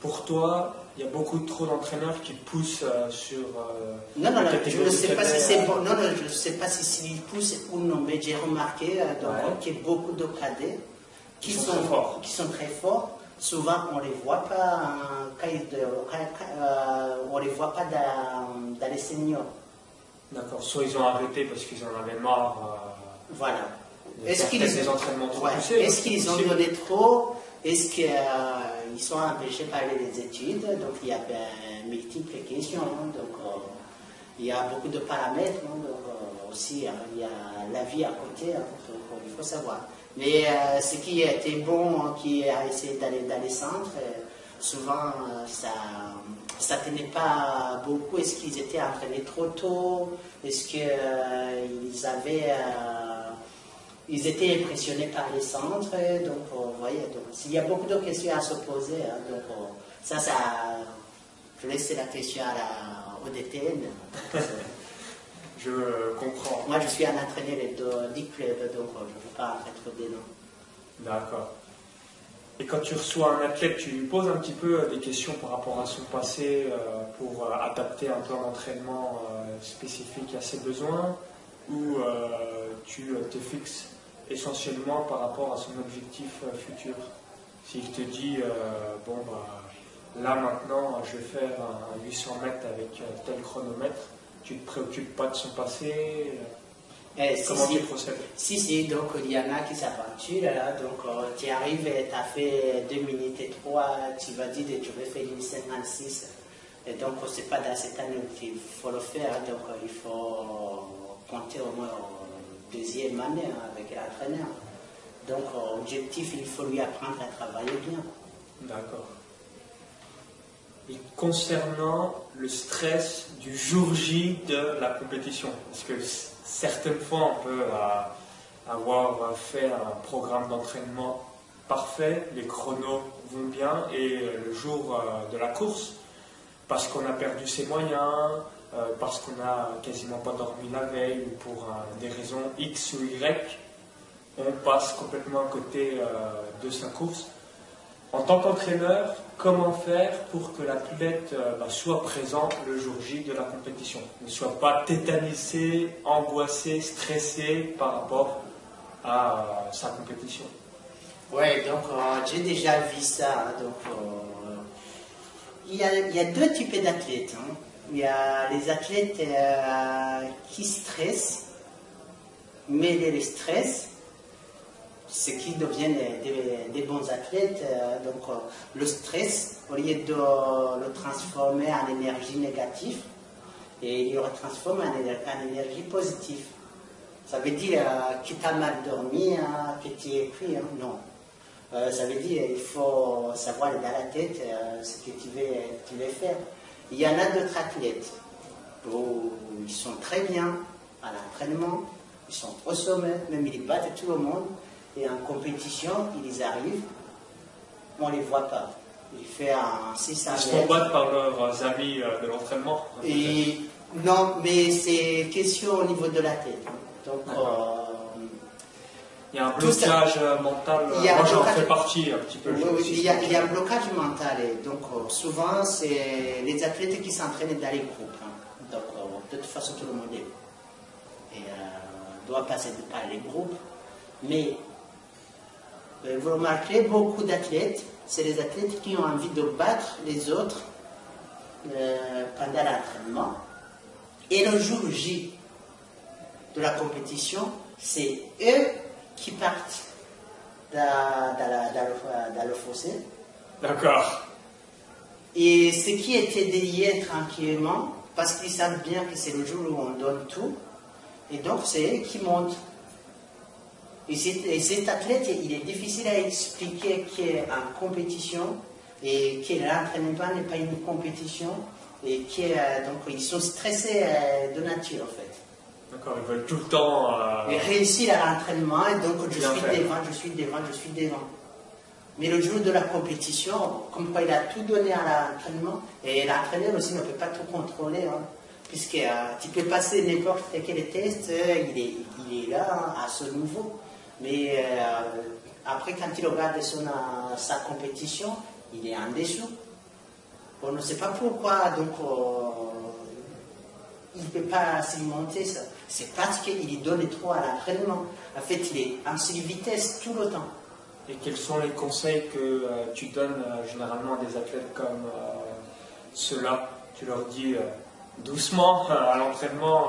Pour 0.00 0.24
toi, 0.24 0.74
il 0.96 1.04
y 1.04 1.06
a 1.06 1.10
beaucoup 1.10 1.38
trop 1.40 1.66
d'entraîneurs 1.66 2.20
qui 2.22 2.32
poussent 2.32 2.84
euh, 2.84 3.10
sur. 3.10 3.38
Euh, 3.38 3.96
non, 4.16 4.30
non, 4.30 4.42
non, 4.42 4.48
je 4.66 4.82
ne 4.82 4.90
sais 4.90 5.14
pas 5.14 5.24
si 5.24 5.40
c'est 5.40 5.66
bon. 5.66 5.76
Non, 5.76 5.94
non, 5.94 6.10
je 6.16 6.24
ne 6.24 6.28
sais 6.28 6.52
pas 6.52 6.68
si 6.68 6.84
s'ils 6.84 7.20
poussent 7.20 7.56
ou 7.72 7.78
non, 7.78 8.02
mais 8.06 8.20
j'ai 8.20 8.36
remarqué 8.36 9.00
euh, 9.00 9.04
qu'il 9.60 9.74
y 9.74 9.76
a 9.76 9.80
beaucoup 9.82 10.12
de 10.12 10.24
cadets 10.24 10.78
qui, 11.40 11.52
sont, 11.52 11.72
forts. 11.84 12.20
qui 12.22 12.30
sont 12.30 12.48
très 12.48 12.66
forts 12.66 13.20
souvent 13.40 13.72
on 13.92 13.96
ne 13.96 14.02
les 14.02 14.14
voit 14.22 14.44
pas 14.44 14.98
quand 15.40 15.48
euh, 15.48 17.16
on 17.32 17.38
les 17.38 17.48
voit 17.48 17.72
pas 17.72 17.84
dans, 17.84 18.86
les 18.88 18.98
seniors. 18.98 19.46
D'accord, 20.30 20.62
soit 20.62 20.84
ils 20.84 20.96
ont 20.96 21.04
arrêté 21.04 21.44
parce 21.44 21.64
qu'ils 21.64 21.82
en 21.82 22.00
avaient 22.00 22.20
marre. 22.20 22.78
Voilà. 23.30 23.68
Est-ce 24.26 24.48
qu'ils 24.50 24.62
Est-ce 24.62 26.02
qu'ils 26.02 26.30
ont 26.30 26.36
donné 26.36 26.68
trop? 26.72 27.36
Est-ce 27.64 27.90
qu'ils 27.90 28.10
euh, 29.00 29.04
sont 29.04 29.18
empêchés 29.18 29.64
par 29.64 29.80
les 29.98 30.20
études 30.20 30.62
Donc 30.62 30.96
il 31.02 31.08
y 31.08 31.12
a 31.12 31.18
ben, 31.18 31.88
multiples 31.88 32.38
questions. 32.48 32.80
Hein. 32.80 33.06
donc 33.16 33.36
il 34.38 34.46
y 34.46 34.52
a 34.52 34.62
beaucoup 34.62 34.88
de 34.88 34.98
paramètres. 34.98 35.60
Hein. 35.66 35.76
donc 35.82 36.50
aussi 36.50 36.86
il 37.14 37.20
y 37.20 37.24
a 37.24 37.28
la 37.72 37.84
vie 37.84 38.04
à 38.04 38.10
côté. 38.10 38.54
Hein. 38.54 38.62
il 39.24 39.32
faut 39.32 39.42
savoir. 39.42 39.80
Mais 40.16 40.46
euh, 40.46 40.80
ce 40.80 40.96
qui 40.96 41.22
était 41.22 41.60
bon, 41.60 42.00
hein, 42.00 42.16
qui 42.20 42.48
a 42.48 42.66
essayé 42.66 42.98
d'aller 42.98 43.20
dans 43.28 43.40
les 43.40 43.48
centres, 43.50 43.92
euh, 43.98 44.22
souvent 44.58 44.92
euh, 44.92 45.46
ça 45.46 46.76
ne 46.76 46.90
tenait 46.90 47.08
pas 47.10 47.82
beaucoup. 47.86 48.18
Est-ce 48.18 48.36
qu'ils 48.36 48.58
étaient 48.58 48.80
entraînés 48.82 49.22
trop 49.22 49.46
tôt? 49.46 50.18
Est-ce 50.44 50.66
qu'ils 50.68 52.06
avaient. 52.06 52.54
Ils 54.10 54.26
étaient 54.26 54.60
impressionnés 54.62 55.06
par 55.06 55.26
les 55.34 55.40
centres 55.40 55.90
Donc, 55.90 56.38
vous 56.52 56.74
voyez, 56.78 57.00
il 57.46 57.52
y 57.52 57.58
a 57.58 57.62
beaucoup 57.62 57.86
de 57.86 57.96
questions 57.96 58.36
à 58.36 58.40
se 58.40 58.54
poser. 58.54 59.02
Hein, 59.02 59.18
donc, 59.30 59.42
ça, 60.02 60.18
ça. 60.18 60.32
Je 61.62 61.68
laisse 61.68 61.94
la 61.94 62.04
question 62.04 62.42
à 62.42 62.54
la, 62.54 63.26
au 63.26 63.28
DTN. 63.32 63.80
Je 65.62 66.14
comprends. 66.18 66.64
Moi, 66.68 66.80
je 66.80 66.88
suis 66.88 67.04
un 67.04 67.10
entraîneur 67.10 67.58
de 67.76 68.14
10 68.14 68.26
clubs, 68.28 68.48
donc 68.74 68.88
je 68.94 69.02
ne 69.02 69.20
veux 69.20 69.36
pas 69.36 69.58
être 69.66 69.94
des 69.94 70.08
noms. 70.08 70.24
D'accord. 71.00 71.52
Et 72.58 72.66
quand 72.66 72.80
tu 72.80 72.94
reçois 72.94 73.36
un 73.36 73.46
athlète, 73.46 73.78
tu 73.78 73.90
lui 73.90 74.06
poses 74.06 74.28
un 74.28 74.36
petit 74.36 74.52
peu 74.52 74.86
des 74.90 74.98
questions 74.98 75.32
par 75.34 75.50
rapport 75.52 75.80
à 75.80 75.86
son 75.86 76.02
passé 76.04 76.66
euh, 76.70 77.04
pour 77.18 77.44
euh, 77.44 77.54
adapter 77.54 78.08
un 78.08 78.20
plan 78.20 78.40
d'entraînement 78.42 79.22
euh, 79.30 79.62
spécifique 79.62 80.34
à 80.36 80.42
ses 80.42 80.58
besoins 80.58 81.16
ou 81.70 81.98
tu 82.84 83.14
te 83.30 83.38
fixes 83.38 83.90
essentiellement 84.30 85.02
par 85.02 85.20
rapport 85.20 85.52
à 85.52 85.56
son 85.56 85.72
objectif 85.80 86.42
futur. 86.66 86.94
S'il 87.66 87.90
te 87.90 88.00
dit, 88.02 88.38
bon, 89.06 89.16
bah, 89.26 89.62
là 90.22 90.34
maintenant, 90.36 91.02
je 91.04 91.18
vais 91.18 91.24
faire 91.24 91.60
un 91.60 92.04
800 92.04 92.38
mètres 92.42 92.66
avec 92.66 93.02
tel 93.26 93.40
chronomètre, 93.42 94.00
tu 94.42 94.54
ne 94.54 94.58
te 94.60 94.66
préoccupes 94.66 95.16
pas 95.16 95.26
de 95.26 95.34
son 95.34 95.50
passé 95.50 96.32
eh, 97.18 97.42
Comment 97.46 97.66
si, 97.66 97.76
tu 97.76 97.82
procèdes? 97.82 98.16
Si, 98.36 98.58
si, 98.58 98.84
donc 98.84 99.10
il 99.24 99.32
y 99.32 99.38
en 99.38 99.52
a 99.52 99.60
qui 99.68 99.74
s'aventurent, 99.74 100.52
donc 100.80 101.04
euh, 101.06 101.24
tu 101.36 101.50
arrives 101.50 101.86
et 101.86 102.08
tu 102.08 102.14
as 102.14 102.22
fait 102.22 102.86
2 102.88 102.96
minutes 103.02 103.40
et 103.40 103.50
3, 103.62 103.96
tu 104.18 104.32
vas 104.32 104.46
dire 104.46 104.66
que 104.66 104.84
tu 104.84 104.92
veux 104.92 105.04
faire 105.04 105.22
une 105.22 105.40
56. 105.40 106.30
Et 106.86 106.94
donc, 106.94 107.14
ce 107.26 107.36
n'est 107.36 107.42
pas 107.42 107.58
dans 107.58 107.76
cette 107.76 107.98
année 107.98 108.16
qu'il 108.38 108.58
faut 108.58 108.90
le 108.90 109.00
faire, 109.00 109.32
donc 109.40 109.60
euh, 109.68 109.74
il 109.82 109.88
faut 109.88 110.86
compter 111.28 111.60
au 111.60 111.76
moins 111.76 111.90
deuxième 112.72 113.20
année 113.20 113.50
avec 113.72 113.94
l'entraîneur. 113.94 114.48
Donc, 115.28 115.44
euh, 115.54 115.80
objectif, 115.80 116.34
il 116.34 116.46
faut 116.46 116.64
lui 116.64 116.80
apprendre 116.80 117.18
à 117.20 117.44
travailler 117.44 117.78
bien. 117.88 118.00
D'accord 118.62 119.06
concernant 121.16 122.14
le 122.36 122.48
stress 122.48 123.28
du 123.40 123.56
jour 123.56 123.94
J 123.94 124.38
de 124.48 124.78
la 124.80 124.88
compétition. 124.88 125.50
Parce 125.70 125.84
que 125.84 125.94
certaines 126.44 126.98
fois, 126.98 127.32
on 127.32 127.44
peut 127.44 127.62
euh, 127.62 128.72
avoir 128.72 129.36
fait 129.36 129.66
un 129.66 129.96
programme 130.02 130.48
d'entraînement 130.48 131.24
parfait, 131.68 132.28
les 132.34 132.46
chronos 132.46 133.02
vont 133.30 133.46
bien, 133.48 133.86
et 133.94 134.16
euh, 134.16 134.42
le 134.46 134.52
jour 134.52 134.96
euh, 134.96 135.32
de 135.32 135.38
la 135.38 135.48
course, 135.48 135.94
parce 136.66 136.88
qu'on 136.88 137.06
a 137.06 137.12
perdu 137.12 137.46
ses 137.46 137.66
moyens, 137.66 138.42
parce 138.98 139.20
qu'on 139.20 139.32
n'a 139.32 139.70
quasiment 139.82 140.18
pas 140.18 140.32
dormi 140.32 140.68
la 140.72 140.84
veille, 140.84 141.24
ou 141.26 141.36
pour 141.38 141.66
des 142.00 142.08
raisons 142.08 142.42
X 142.58 142.94
ou 142.94 143.04
Y, 143.04 143.58
on 144.38 144.52
passe 144.64 144.92
complètement 144.92 145.40
à 145.40 145.50
côté 145.50 146.00
de 146.62 146.70
sa 146.70 146.86
course. 146.86 147.26
En 148.12 148.22
tant 148.22 148.40
qu'entraîneur, 148.40 149.14
comment 149.36 149.72
faire 149.72 150.12
pour 150.32 150.56
que 150.56 150.62
l'athlète 150.62 151.32
euh, 151.32 151.56
bah, 151.58 151.66
soit 151.68 152.02
présent 152.02 152.48
le 152.66 152.76
jour 152.78 152.94
J 153.00 153.20
de 153.20 153.32
la 153.32 153.44
compétition, 153.44 154.00
ne 154.20 154.28
soit 154.28 154.58
pas 154.58 154.82
tétanisé, 154.84 155.90
angoissé, 156.04 156.80
stressé 156.80 157.74
par 157.78 158.02
rapport 158.02 158.42
à 159.04 159.38
euh, 159.38 159.72
sa 159.72 159.88
compétition? 159.88 160.44
Oui, 161.32 161.64
donc 161.64 161.84
euh, 161.92 162.26
j'ai 162.26 162.40
déjà 162.40 162.80
vu 162.80 163.00
ça. 163.00 163.46
Hein, 163.48 163.64
il, 165.68 165.76
y 165.76 165.84
a, 165.84 166.24
deux 166.24 166.52
types 166.52 166.82
d'athlètes. 166.82 167.36
Hein. 167.38 167.54
Il 167.92 167.98
y 167.98 168.04
a 168.04 168.48
les 168.50 168.70
athlètes 168.70 169.20
qui 170.48 170.64
stressent, 170.64 171.46
mais 172.68 172.92
les 172.94 173.20
stress 173.20 173.90
ce 175.10 175.30
qui 175.32 175.54
deviennent 175.54 175.98
des, 176.72 176.82
bons 176.82 177.10
athlètes. 177.10 177.62
Euh, 177.64 177.98
donc 178.04 178.22
euh, 178.28 178.34
le 178.74 178.86
stress, 178.86 179.60
au 179.70 179.74
lieu 179.74 179.94
de 180.06 180.14
le 180.14 180.92
transformer 180.92 181.68
en 181.72 181.88
énergie 181.90 182.38
négative, 182.38 182.98
et 183.82 184.02
il 184.02 184.14
le 184.14 184.22
transforme 184.34 184.80
en, 184.80 185.48
énergie 185.48 185.82
positive. 185.82 186.44
Ça 187.26 187.38
veut 187.38 187.50
dire 187.50 187.80
euh, 187.80 188.22
que 188.22 188.28
tu 188.28 188.34
as 188.44 188.52
mal 188.52 188.74
dormi, 188.88 189.36
hein, 189.36 189.74
que 189.82 189.88
tu 189.88 190.14
es 190.14 190.24
pris, 190.26 190.56
hein, 190.56 190.62
non. 190.78 190.98
ça 191.72 192.06
veut 192.06 192.20
dire 192.20 192.46
qu'il 192.46 192.56
faut 192.56 193.30
savoir 193.34 193.72
dans 193.72 193.82
la 193.82 194.04
tête 194.12 194.40
ce 194.82 194.96
que 194.98 195.16
tu 195.16 195.28
veux 195.28 196.06
faire. 196.08 196.36
Il 196.92 196.98
y 196.98 197.06
en 197.06 197.18
a 197.18 197.26
d'autres 197.26 197.56
athlètes. 197.56 198.12
Où 198.90 199.32
ils 199.66 199.72
sont 199.72 199.94
très 200.00 200.20
bien 200.20 200.56
à 201.02 201.08
l'entraînement, 201.12 201.82
ils 202.28 202.34
sont 202.34 202.54
au 202.64 202.74
sommet, 202.74 203.14
même 203.30 203.46
ils 203.46 203.66
battent 203.66 203.94
tout 203.94 204.10
le 204.10 204.18
monde, 204.18 204.46
et 204.96 205.08
en 205.08 205.18
compétition, 205.18 205.92
ils 206.24 206.42
arrivent, 206.42 206.82
on 208.00 208.08
ne 208.08 208.16
les 208.16 208.22
voit 208.22 208.48
pas. 208.48 208.70
Il 209.18 209.26
fait 209.26 209.50
un 209.50 209.94
600 209.96 210.30
Ils 210.34 210.40
se 210.40 210.48
combattent 210.50 210.92
par 210.92 211.10
leurs 211.10 211.64
amis 211.64 212.00
euh, 212.00 212.20
de 212.22 212.26
l'entraînement. 212.28 212.86
Et, 213.04 213.60
Non, 214.04 214.36
mais 214.42 214.70
c'est 214.70 215.28
question 215.32 215.72
au 215.78 215.84
niveau 215.84 216.06
de 216.08 216.20
la 216.20 216.36
tête. 216.36 216.64
Donc, 217.04 217.22
euh, 217.28 217.79
il 219.32 219.36
y 219.36 219.38
a 219.38 219.46
un 219.46 219.50
blocage 219.50 220.18
mental. 220.42 220.86
Moi, 220.88 221.24
j'en 221.24 221.44
fais 221.44 221.62
partie 221.62 222.12
un 222.12 222.18
petit 222.18 222.38
peu. 222.38 222.50
Oui, 222.52 222.82
il, 222.84 223.00
y 223.00 223.08
a, 223.08 223.22
il, 223.22 223.30
y 223.30 223.36
a, 223.36 223.42
un 223.42 223.46
blocage 223.46 223.92
mental. 223.96 224.36
Et 224.40 224.64
donc, 224.64 224.80
euh, 224.94 225.08
souvent, 225.08 225.64
c'est 225.64 226.42
les 226.44 226.64
athlètes 226.64 227.00
qui 227.00 227.12
s'entraînent 227.12 227.58
dans 227.60 227.72
les 227.72 227.78
groupes. 227.78 228.16
Hein. 228.22 228.30
Donc, 228.72 229.30
de 229.30 229.36
toute 229.36 229.46
façon, 229.46 229.74
tout 229.74 229.86
le 229.86 229.92
monde 229.92 230.12
est. 230.12 231.38
Et 231.38 231.42
doit 232.30 232.46
passer 232.46 232.70
par 232.90 233.02
les 233.10 233.18
groupes. 233.18 233.54
Mais 234.22 234.56
euh, 236.06 236.18
vous 236.20 236.32
remarquerez 236.32 236.82
beaucoup 236.82 237.24
d'athlètes, 237.24 237.82
c'est 238.06 238.22
les 238.22 238.40
athlètes 238.40 238.80
qui 238.82 238.96
ont 238.96 239.04
envie 239.04 239.28
de 239.30 239.42
battre 239.42 239.98
les 240.06 240.30
autres 240.30 240.62
euh, 241.74 242.24
pendant 242.38 242.64
l'entraînement. 242.64 243.34
Et 244.30 244.44
le 244.46 244.58
jour 244.58 244.78
J 244.90 245.34
de 246.54 246.60
la 246.60 246.70
compétition, 246.70 247.50
c'est 247.78 248.22
eux 248.40 248.66
qui 249.16 249.32
partent 249.32 249.84
dans, 250.72 251.36
le, 252.46 252.54
fossé. 252.54 252.90
D'accord. 253.62 254.26
Et 255.34 255.72
ce 255.72 255.90
qui 255.90 256.16
était 256.16 256.46
derrière 256.46 257.06
tranquillement, 257.06 257.94
parce 258.16 258.34
qu'ils 258.34 258.50
savent 258.50 258.82
bien 258.82 259.04
que 259.04 259.16
c'est 259.16 259.36
le 259.36 259.44
jour 259.44 259.64
où 259.70 259.80
on 259.80 259.98
donne 259.98 260.26
tout, 260.28 260.56
et 261.30 261.38
donc 261.38 261.60
c'est 261.64 261.98
eux 261.98 262.02
qui 262.02 262.18
montent. 262.18 262.56
Et, 264.08 264.16
cet 264.16 264.88
athlète, 264.88 265.28
il 265.44 265.52
est 265.52 265.64
difficile 265.64 266.08
à 266.08 266.18
expliquer 266.18 267.06
qu'en 267.16 267.78
compétition, 267.78 268.56
et 269.02 269.40
que 269.46 269.54
l'entraînement 269.54 270.34
n'est 270.34 270.48
pas 270.48 270.56
une 270.56 270.80
compétition 270.80 271.54
et 272.04 272.20
qui 272.20 272.42
donc 272.42 273.02
ils 273.08 273.20
sont 273.20 273.40
stressés 273.40 274.04
de 274.54 274.60
nature 274.62 275.04
en 275.04 275.06
fait. 275.06 275.49
D'accord, 275.92 276.14
ils 276.22 276.28
veulent 276.28 276.46
tout 276.46 276.56
le 276.56 276.64
temps. 276.64 277.12
Euh... 277.12 277.58
réussir 277.66 278.14
à 278.14 278.34
l'entraînement 278.34 278.86
et 278.86 278.94
donc 279.06 279.28
je 279.30 279.40
suis 279.40 279.80
devant, 279.82 279.96
je 280.08 280.14
suis 280.14 280.30
devant, 280.30 280.58
je 280.70 280.76
suis 280.76 280.90
devant. 280.90 281.28
Mais 282.18 282.28
le 282.28 282.40
jour 282.40 282.60
de 282.60 282.70
la 282.70 282.82
compétition, 282.82 283.54
comme 283.92 284.12
quoi 284.12 284.22
il 284.22 284.30
a 284.30 284.40
tout 284.40 284.60
donné 284.62 284.92
à 284.92 285.32
l'entraînement, 285.32 285.80
et 286.04 286.26
l'entraîneur 286.26 286.74
aussi 286.76 286.92
ne 286.92 287.00
peut 287.00 287.18
pas 287.18 287.28
tout 287.28 287.50
contrôler, 287.50 288.04
hein, 288.04 288.20
puisque 288.68 288.96
euh, 288.96 289.32
tu 289.40 289.48
peux 289.48 289.64
passer 289.64 290.02
n'importe 290.02 290.44
quel 290.64 290.90
test, 290.90 291.30
euh, 291.30 291.64
il, 291.74 291.78
est, 291.82 291.94
il, 292.30 292.44
est, 292.44 292.50
là 292.50 292.66
hein, 292.70 292.94
à 293.04 293.08
ce 293.08 293.24
niveau. 293.24 293.80
Mais 294.20 294.54
euh, 294.58 295.00
après, 295.64 295.94
quand 295.94 296.10
il 296.18 296.26
regarde 296.26 296.60
son, 296.62 296.84
sa 297.38 297.56
compétition, 297.60 298.36
il 298.74 298.86
est 298.86 298.96
en 298.96 299.10
dessous. 299.16 299.50
On 300.62 300.72
ne 300.72 300.80
sait 300.80 300.96
pas 300.96 301.08
pourquoi, 301.08 301.70
donc 301.70 301.94
il 304.14 304.22
ne 304.22 304.28
peut 304.28 304.48
pas 304.48 304.82
s'alimenter 304.82 305.44
ça. 305.46 305.60
C'est 305.92 306.14
parce 306.14 306.38
qu'il 306.38 306.82
donne 306.82 307.08
trop 307.08 307.32
à 307.32 307.40
l'entraînement. 307.40 308.04
En 308.38 308.40
fait, 308.40 308.60
il 308.72 308.80
est 308.80 308.92
en 309.04 309.16
vitesse 309.16 310.00
tout 310.04 310.14
le 310.14 310.30
temps. 310.30 310.46
Et 311.08 311.14
quels 311.14 311.36
sont 311.36 311.58
les 311.58 311.70
conseils 311.70 312.28
que 312.32 312.38
euh, 312.38 312.84
tu 312.94 313.06
donnes 313.06 313.42
euh, 313.44 313.68
généralement 313.68 314.14
à 314.14 314.24
des 314.24 314.36
athlètes 314.36 314.72
comme 314.72 314.86
euh, 315.06 315.32
ceux-là? 316.14 316.70
Tu 316.96 317.06
leur 317.06 317.24
dis 317.24 317.56
doucement 318.18 318.86
à 318.88 319.16
l'entraînement, 319.16 319.88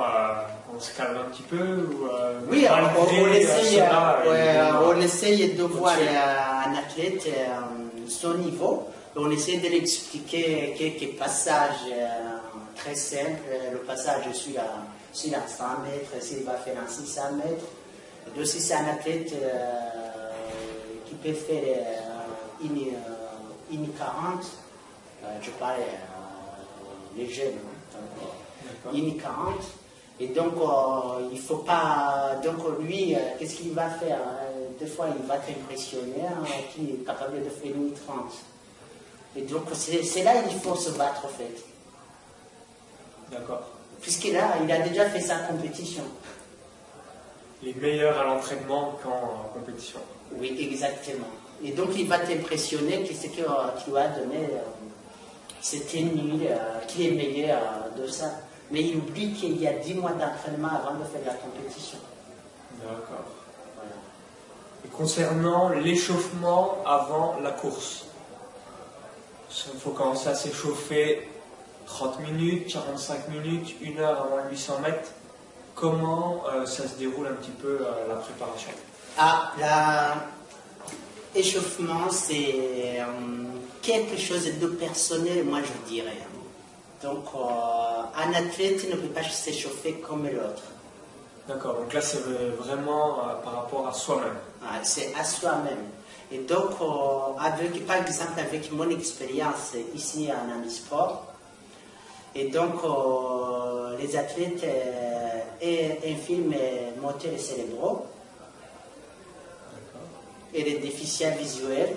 on 0.73 0.79
se 0.79 0.95
calme 0.95 1.17
un 1.17 1.29
petit 1.29 1.41
peu 1.41 1.57
ou, 1.57 2.07
Oui, 2.49 2.65
on, 2.69 3.33
essaye, 3.33 3.83
on, 4.85 5.01
essaye, 5.01 5.53
de 5.53 5.63
voir 5.63 5.95
un 5.95 6.73
athlète 6.73 7.27
son 8.07 8.35
niveau. 8.35 8.87
On 9.17 9.29
essaie 9.29 9.57
de 9.57 9.67
lui 9.67 9.77
expliquer 9.77 10.73
quelques 10.77 11.17
passages 11.17 11.91
très 12.77 12.95
simples. 12.95 13.43
Le 13.73 13.79
passage 13.79 14.31
sur 14.31 14.53
la, 14.55 14.63
sur 15.11 15.31
100 15.31 15.63
mètres, 15.83 16.23
s'il 16.23 16.43
va 16.43 16.53
faire 16.53 16.75
un 16.83 16.87
600 16.87 17.21
mètres. 17.37 17.65
Et 18.35 18.39
aussi, 18.39 18.61
c'est 18.61 18.75
un 18.75 18.87
athlète 18.87 19.33
qui 21.11 21.15
peut 21.15 21.33
faire 21.33 21.63
euh, 21.65 22.63
une, 22.63 22.93
euh, 22.93 23.71
une 23.71 23.91
40, 23.93 24.45
euh, 25.23 25.27
je 25.41 25.51
parle 25.51 25.81
les 27.17 27.29
jeunes, 27.29 27.59
hein, 27.93 28.89
une 28.93 29.17
40. 29.17 29.55
Et 30.19 30.27
donc, 30.27 30.53
il 31.31 31.35
ne 31.35 31.41
faut 31.41 31.57
pas. 31.57 32.35
Donc, 32.43 32.79
lui, 32.79 33.15
qu'est-ce 33.39 33.55
qu'il 33.55 33.73
va 33.73 33.89
faire 33.89 34.19
Des 34.79 34.85
fois, 34.85 35.07
il 35.19 35.25
va 35.25 35.37
t'impressionner, 35.37 36.21
hein, 36.27 36.43
qui 36.71 36.91
est 36.91 37.05
capable 37.05 37.43
de 37.43 37.49
faire 37.49 37.75
une 37.75 37.91
30. 37.91 38.17
Et 39.35 39.41
donc, 39.41 39.63
c'est 39.73 40.23
là 40.23 40.43
qu'il 40.43 40.59
faut 40.59 40.75
se 40.75 40.91
battre, 40.91 41.25
en 41.25 41.29
fait. 41.29 41.63
D'accord. 43.31 43.70
Puisqu'il 44.01 44.35
a, 44.35 44.55
il 44.63 44.71
a 44.71 44.79
déjà 44.79 45.09
fait 45.09 45.21
sa 45.21 45.37
compétition. 45.39 46.03
Les 47.63 47.73
meilleurs 47.75 48.19
à 48.19 48.23
l'entraînement 48.23 48.97
qu'en 49.03 49.49
compétition. 49.53 49.99
Oui, 50.33 50.57
exactement. 50.59 51.27
Et 51.63 51.71
donc, 51.71 51.89
il 51.95 52.07
va 52.07 52.17
t'impressionner 52.17 53.03
que 53.03 53.13
ce 53.13 53.27
que 53.27 53.35
tu 53.35 53.97
as 53.97 54.07
donné, 54.07 54.37
euh, 54.37 54.61
c'était 55.61 56.01
nul, 56.01 56.41
euh, 56.43 56.79
qui 56.87 57.07
est 57.07 57.11
meilleur 57.11 57.61
de 57.95 58.07
ça. 58.07 58.31
Mais 58.71 58.81
il 58.81 58.97
oublie 58.97 59.33
qu'il 59.33 59.61
y 59.61 59.67
a 59.67 59.73
10 59.73 59.93
mois 59.95 60.11
d'entraînement 60.11 60.69
avant 60.69 60.97
de 60.97 61.03
faire 61.03 61.21
la 61.25 61.33
compétition. 61.33 61.99
D'accord. 62.81 63.25
Et 64.83 64.87
concernant 64.87 65.69
l'échauffement 65.69 66.77
avant 66.85 67.35
la 67.43 67.51
course, 67.51 68.05
il 69.73 69.79
faut 69.79 69.91
commencer 69.91 70.29
à 70.29 70.35
s'échauffer 70.35 71.27
30 71.85 72.19
minutes, 72.21 72.71
45 72.71 73.29
minutes, 73.29 73.75
1 73.83 73.99
heure 73.99 74.21
avant 74.21 74.49
800 74.49 74.79
mètres. 74.79 75.11
Comment 75.75 76.43
euh, 76.53 76.65
ça 76.65 76.87
se 76.87 76.95
déroule 76.95 77.27
un 77.27 77.33
petit 77.33 77.51
peu 77.51 77.79
la 78.07 78.15
préparation? 78.15 78.71
Ah, 79.17 79.51
l'échauffement, 81.35 82.09
c'est 82.09 82.99
euh, 82.99 83.05
quelque 83.81 84.17
chose 84.17 84.45
de 84.59 84.67
personnel, 84.67 85.45
moi 85.45 85.59
je 85.61 85.89
dirais. 85.89 86.17
Donc, 87.03 87.25
euh, 87.35 87.39
un 88.15 88.33
athlète 88.33 88.89
ne 88.89 88.95
peut 88.95 89.07
pas 89.07 89.23
s'échauffer 89.23 89.93
comme 89.95 90.25
l'autre. 90.25 90.63
D'accord, 91.47 91.75
donc 91.75 91.91
là 91.93 92.01
c'est 92.01 92.21
vraiment 92.59 93.19
euh, 93.19 93.33
par 93.43 93.55
rapport 93.55 93.87
à 93.87 93.93
soi-même. 93.93 94.37
Ah, 94.63 94.79
c'est 94.83 95.13
à 95.19 95.23
soi-même. 95.23 95.85
Et 96.31 96.37
donc, 96.39 96.71
avec, 97.39 97.85
par 97.85 97.97
exemple, 97.97 98.39
avec 98.39 98.71
mon 98.71 98.89
expérience 98.89 99.73
ici 99.93 100.29
en 100.31 100.69
sport, 100.69 101.30
et 102.35 102.45
donc 102.49 102.75
les 103.99 104.15
athlètes 104.15 104.65
infilment 106.05 106.55
moteurs 107.01 107.39
cérébraux, 107.39 108.05
et 110.53 110.63
les 110.63 110.79
déficients 110.79 111.35
visuels, 111.37 111.95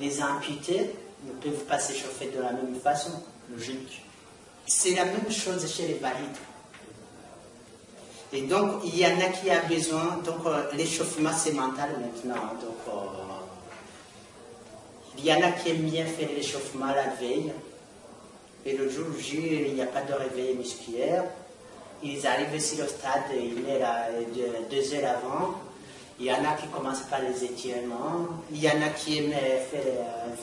les 0.00 0.22
amputés 0.22 0.90
ne 1.24 1.32
peuvent 1.32 1.64
pas 1.64 1.78
s'échauffer 1.78 2.30
de 2.34 2.40
la 2.40 2.52
même 2.52 2.74
façon. 2.82 3.10
Logique. 3.50 4.02
C'est 4.66 4.94
la 4.94 5.04
même 5.06 5.30
chose 5.30 5.66
chez 5.72 5.88
les 5.88 5.94
valides. 5.94 6.36
Et 8.32 8.42
donc, 8.42 8.82
il 8.84 8.98
y 8.98 9.06
en 9.06 9.18
a 9.20 9.28
qui 9.28 9.50
a 9.50 9.62
besoin, 9.62 10.18
donc 10.22 10.44
euh, 10.44 10.70
l'échauffement 10.74 11.30
c'est 11.34 11.52
mental 11.52 11.90
maintenant. 11.98 12.52
Donc, 12.60 12.76
euh, 12.88 12.90
il 15.16 15.24
y 15.24 15.32
en 15.32 15.40
a 15.40 15.52
qui 15.52 15.70
aiment 15.70 15.88
bien 15.88 16.04
faire 16.04 16.28
l'échauffement 16.36 16.88
la 16.88 17.14
veille. 17.14 17.52
Et 18.66 18.76
le 18.76 18.88
jour 18.88 19.06
J, 19.18 19.66
il 19.68 19.74
n'y 19.74 19.82
a 19.82 19.86
pas 19.86 20.02
de 20.02 20.12
réveil 20.12 20.56
musculaire. 20.56 21.24
Ils 22.02 22.26
arrivent 22.26 22.60
sur 22.60 22.84
le 22.84 22.88
stade 22.88 23.22
une 23.32 23.68
heure, 23.70 23.88
deux 24.70 24.94
heures 24.94 25.16
avant. 25.16 25.54
Il 26.20 26.26
y 26.26 26.32
en 26.32 26.44
a 26.44 26.54
qui 26.60 26.66
commencent 26.66 27.02
par 27.08 27.20
les 27.22 27.44
étirements. 27.44 28.26
Il 28.50 28.60
y 28.60 28.68
en 28.68 28.82
a 28.82 28.88
qui 28.88 29.18
aiment 29.18 29.30
faire 29.30 29.82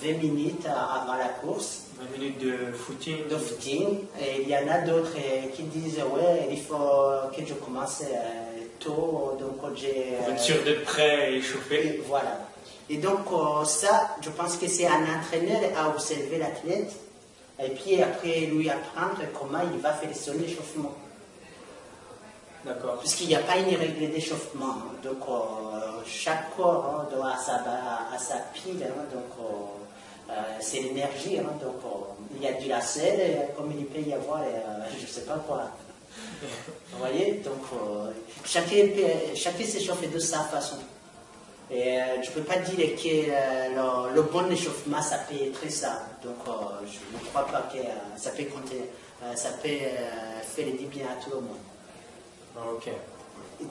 20 0.02 0.10
euh, 0.10 0.18
minutes 0.22 0.66
avant 0.66 1.18
la 1.18 1.28
course. 1.42 1.88
20 2.00 2.18
minutes 2.18 2.40
de 2.40 2.72
footing. 2.74 3.28
De 3.28 3.36
footing. 3.36 4.00
Et 4.22 4.42
il 4.44 4.48
y 4.50 4.56
en 4.56 4.70
a 4.70 4.80
d'autres 4.80 5.16
euh, 5.18 5.48
qui 5.54 5.64
disent 5.64 5.98
Ouais, 5.98 6.48
il 6.50 6.62
faut 6.62 6.76
que 7.36 7.46
je 7.46 7.54
commence 7.56 8.04
euh, 8.04 8.62
tôt. 8.80 9.38
Donc 9.38 9.76
j'ai. 9.76 10.16
Pour 10.24 10.34
être 10.34 10.40
sûr 10.40 10.64
d'être 10.64 10.86
prêt 10.86 11.34
et 11.34 12.02
voilà. 12.08 12.40
Et 12.90 12.98
donc, 12.98 13.22
ça, 13.66 14.16
je 14.22 14.30
pense 14.30 14.58
que 14.58 14.68
c'est 14.68 14.86
un 14.86 15.02
entraîneur 15.02 15.60
à 15.76 15.90
observer 15.90 16.38
l'athlète. 16.38 16.94
Et 17.64 17.70
puis 17.70 18.02
après, 18.02 18.42
lui 18.42 18.70
apprendre 18.70 19.22
comment 19.34 19.62
il 19.74 19.80
va 19.80 19.94
faire 19.94 20.16
son 20.16 20.34
échauffement. 20.42 20.94
D'accord. 22.66 22.98
Puisqu'il 23.00 23.28
n'y 23.28 23.36
a 23.36 23.40
pas 23.40 23.58
une 23.58 23.76
règle 23.76 24.12
d'échauffement. 24.12 24.76
Donc, 25.04 25.20
chaque 26.06 26.56
corps 26.56 26.86
hein, 26.86 27.16
doit 27.16 27.34
à 27.34 27.38
sa, 27.38 27.56
à 28.14 28.18
sa 28.18 28.38
pile. 28.54 28.84
Hein, 28.84 29.04
donc, 29.14 29.46
euh, 30.30 30.34
c'est 30.60 30.82
l'énergie. 30.82 31.38
Hein, 31.38 31.54
donc, 31.62 31.76
il 32.36 32.44
y 32.44 32.48
a 32.48 32.54
du 32.54 32.68
lacet, 32.68 33.50
comme 33.56 33.72
il 33.72 33.86
peut 33.86 34.02
y 34.02 34.14
avoir, 34.14 34.42
euh, 34.42 34.46
je 34.98 35.04
ne 35.04 35.08
sais 35.08 35.22
pas 35.22 35.38
quoi. 35.48 35.70
Vous 36.92 36.98
voyez 36.98 37.42
Donc, 37.44 37.62
euh, 37.74 38.12
chacun, 38.44 38.88
chacun 39.36 39.64
s'échauffe 39.64 40.12
de 40.12 40.20
sa 40.20 40.40
façon. 40.40 40.78
Et 41.72 41.98
je 42.24 42.30
ne 42.30 42.34
peux 42.36 42.42
pas 42.42 42.58
dire 42.58 42.96
que 42.96 44.16
le, 44.16 44.22
bon 44.22 44.50
échauffement, 44.52 45.02
ça 45.02 45.18
peut 45.30 45.36
être 45.36 45.72
ça. 45.72 46.04
Donc, 46.24 46.36
je 46.86 47.18
ne 47.18 47.24
crois 47.30 47.46
pas 47.46 47.70
que 47.74 47.80
ça 48.22 48.32
peut 48.32 48.44
compter, 48.44 48.90
ça 49.36 49.50
peut 49.64 49.70
faire 50.44 50.68
du 50.78 50.86
bien 50.86 51.06
à 51.06 51.24
tout 51.24 51.32
le 51.32 51.42
monde. 51.42 51.58
Ah, 52.56 52.62
ok. 52.72 52.90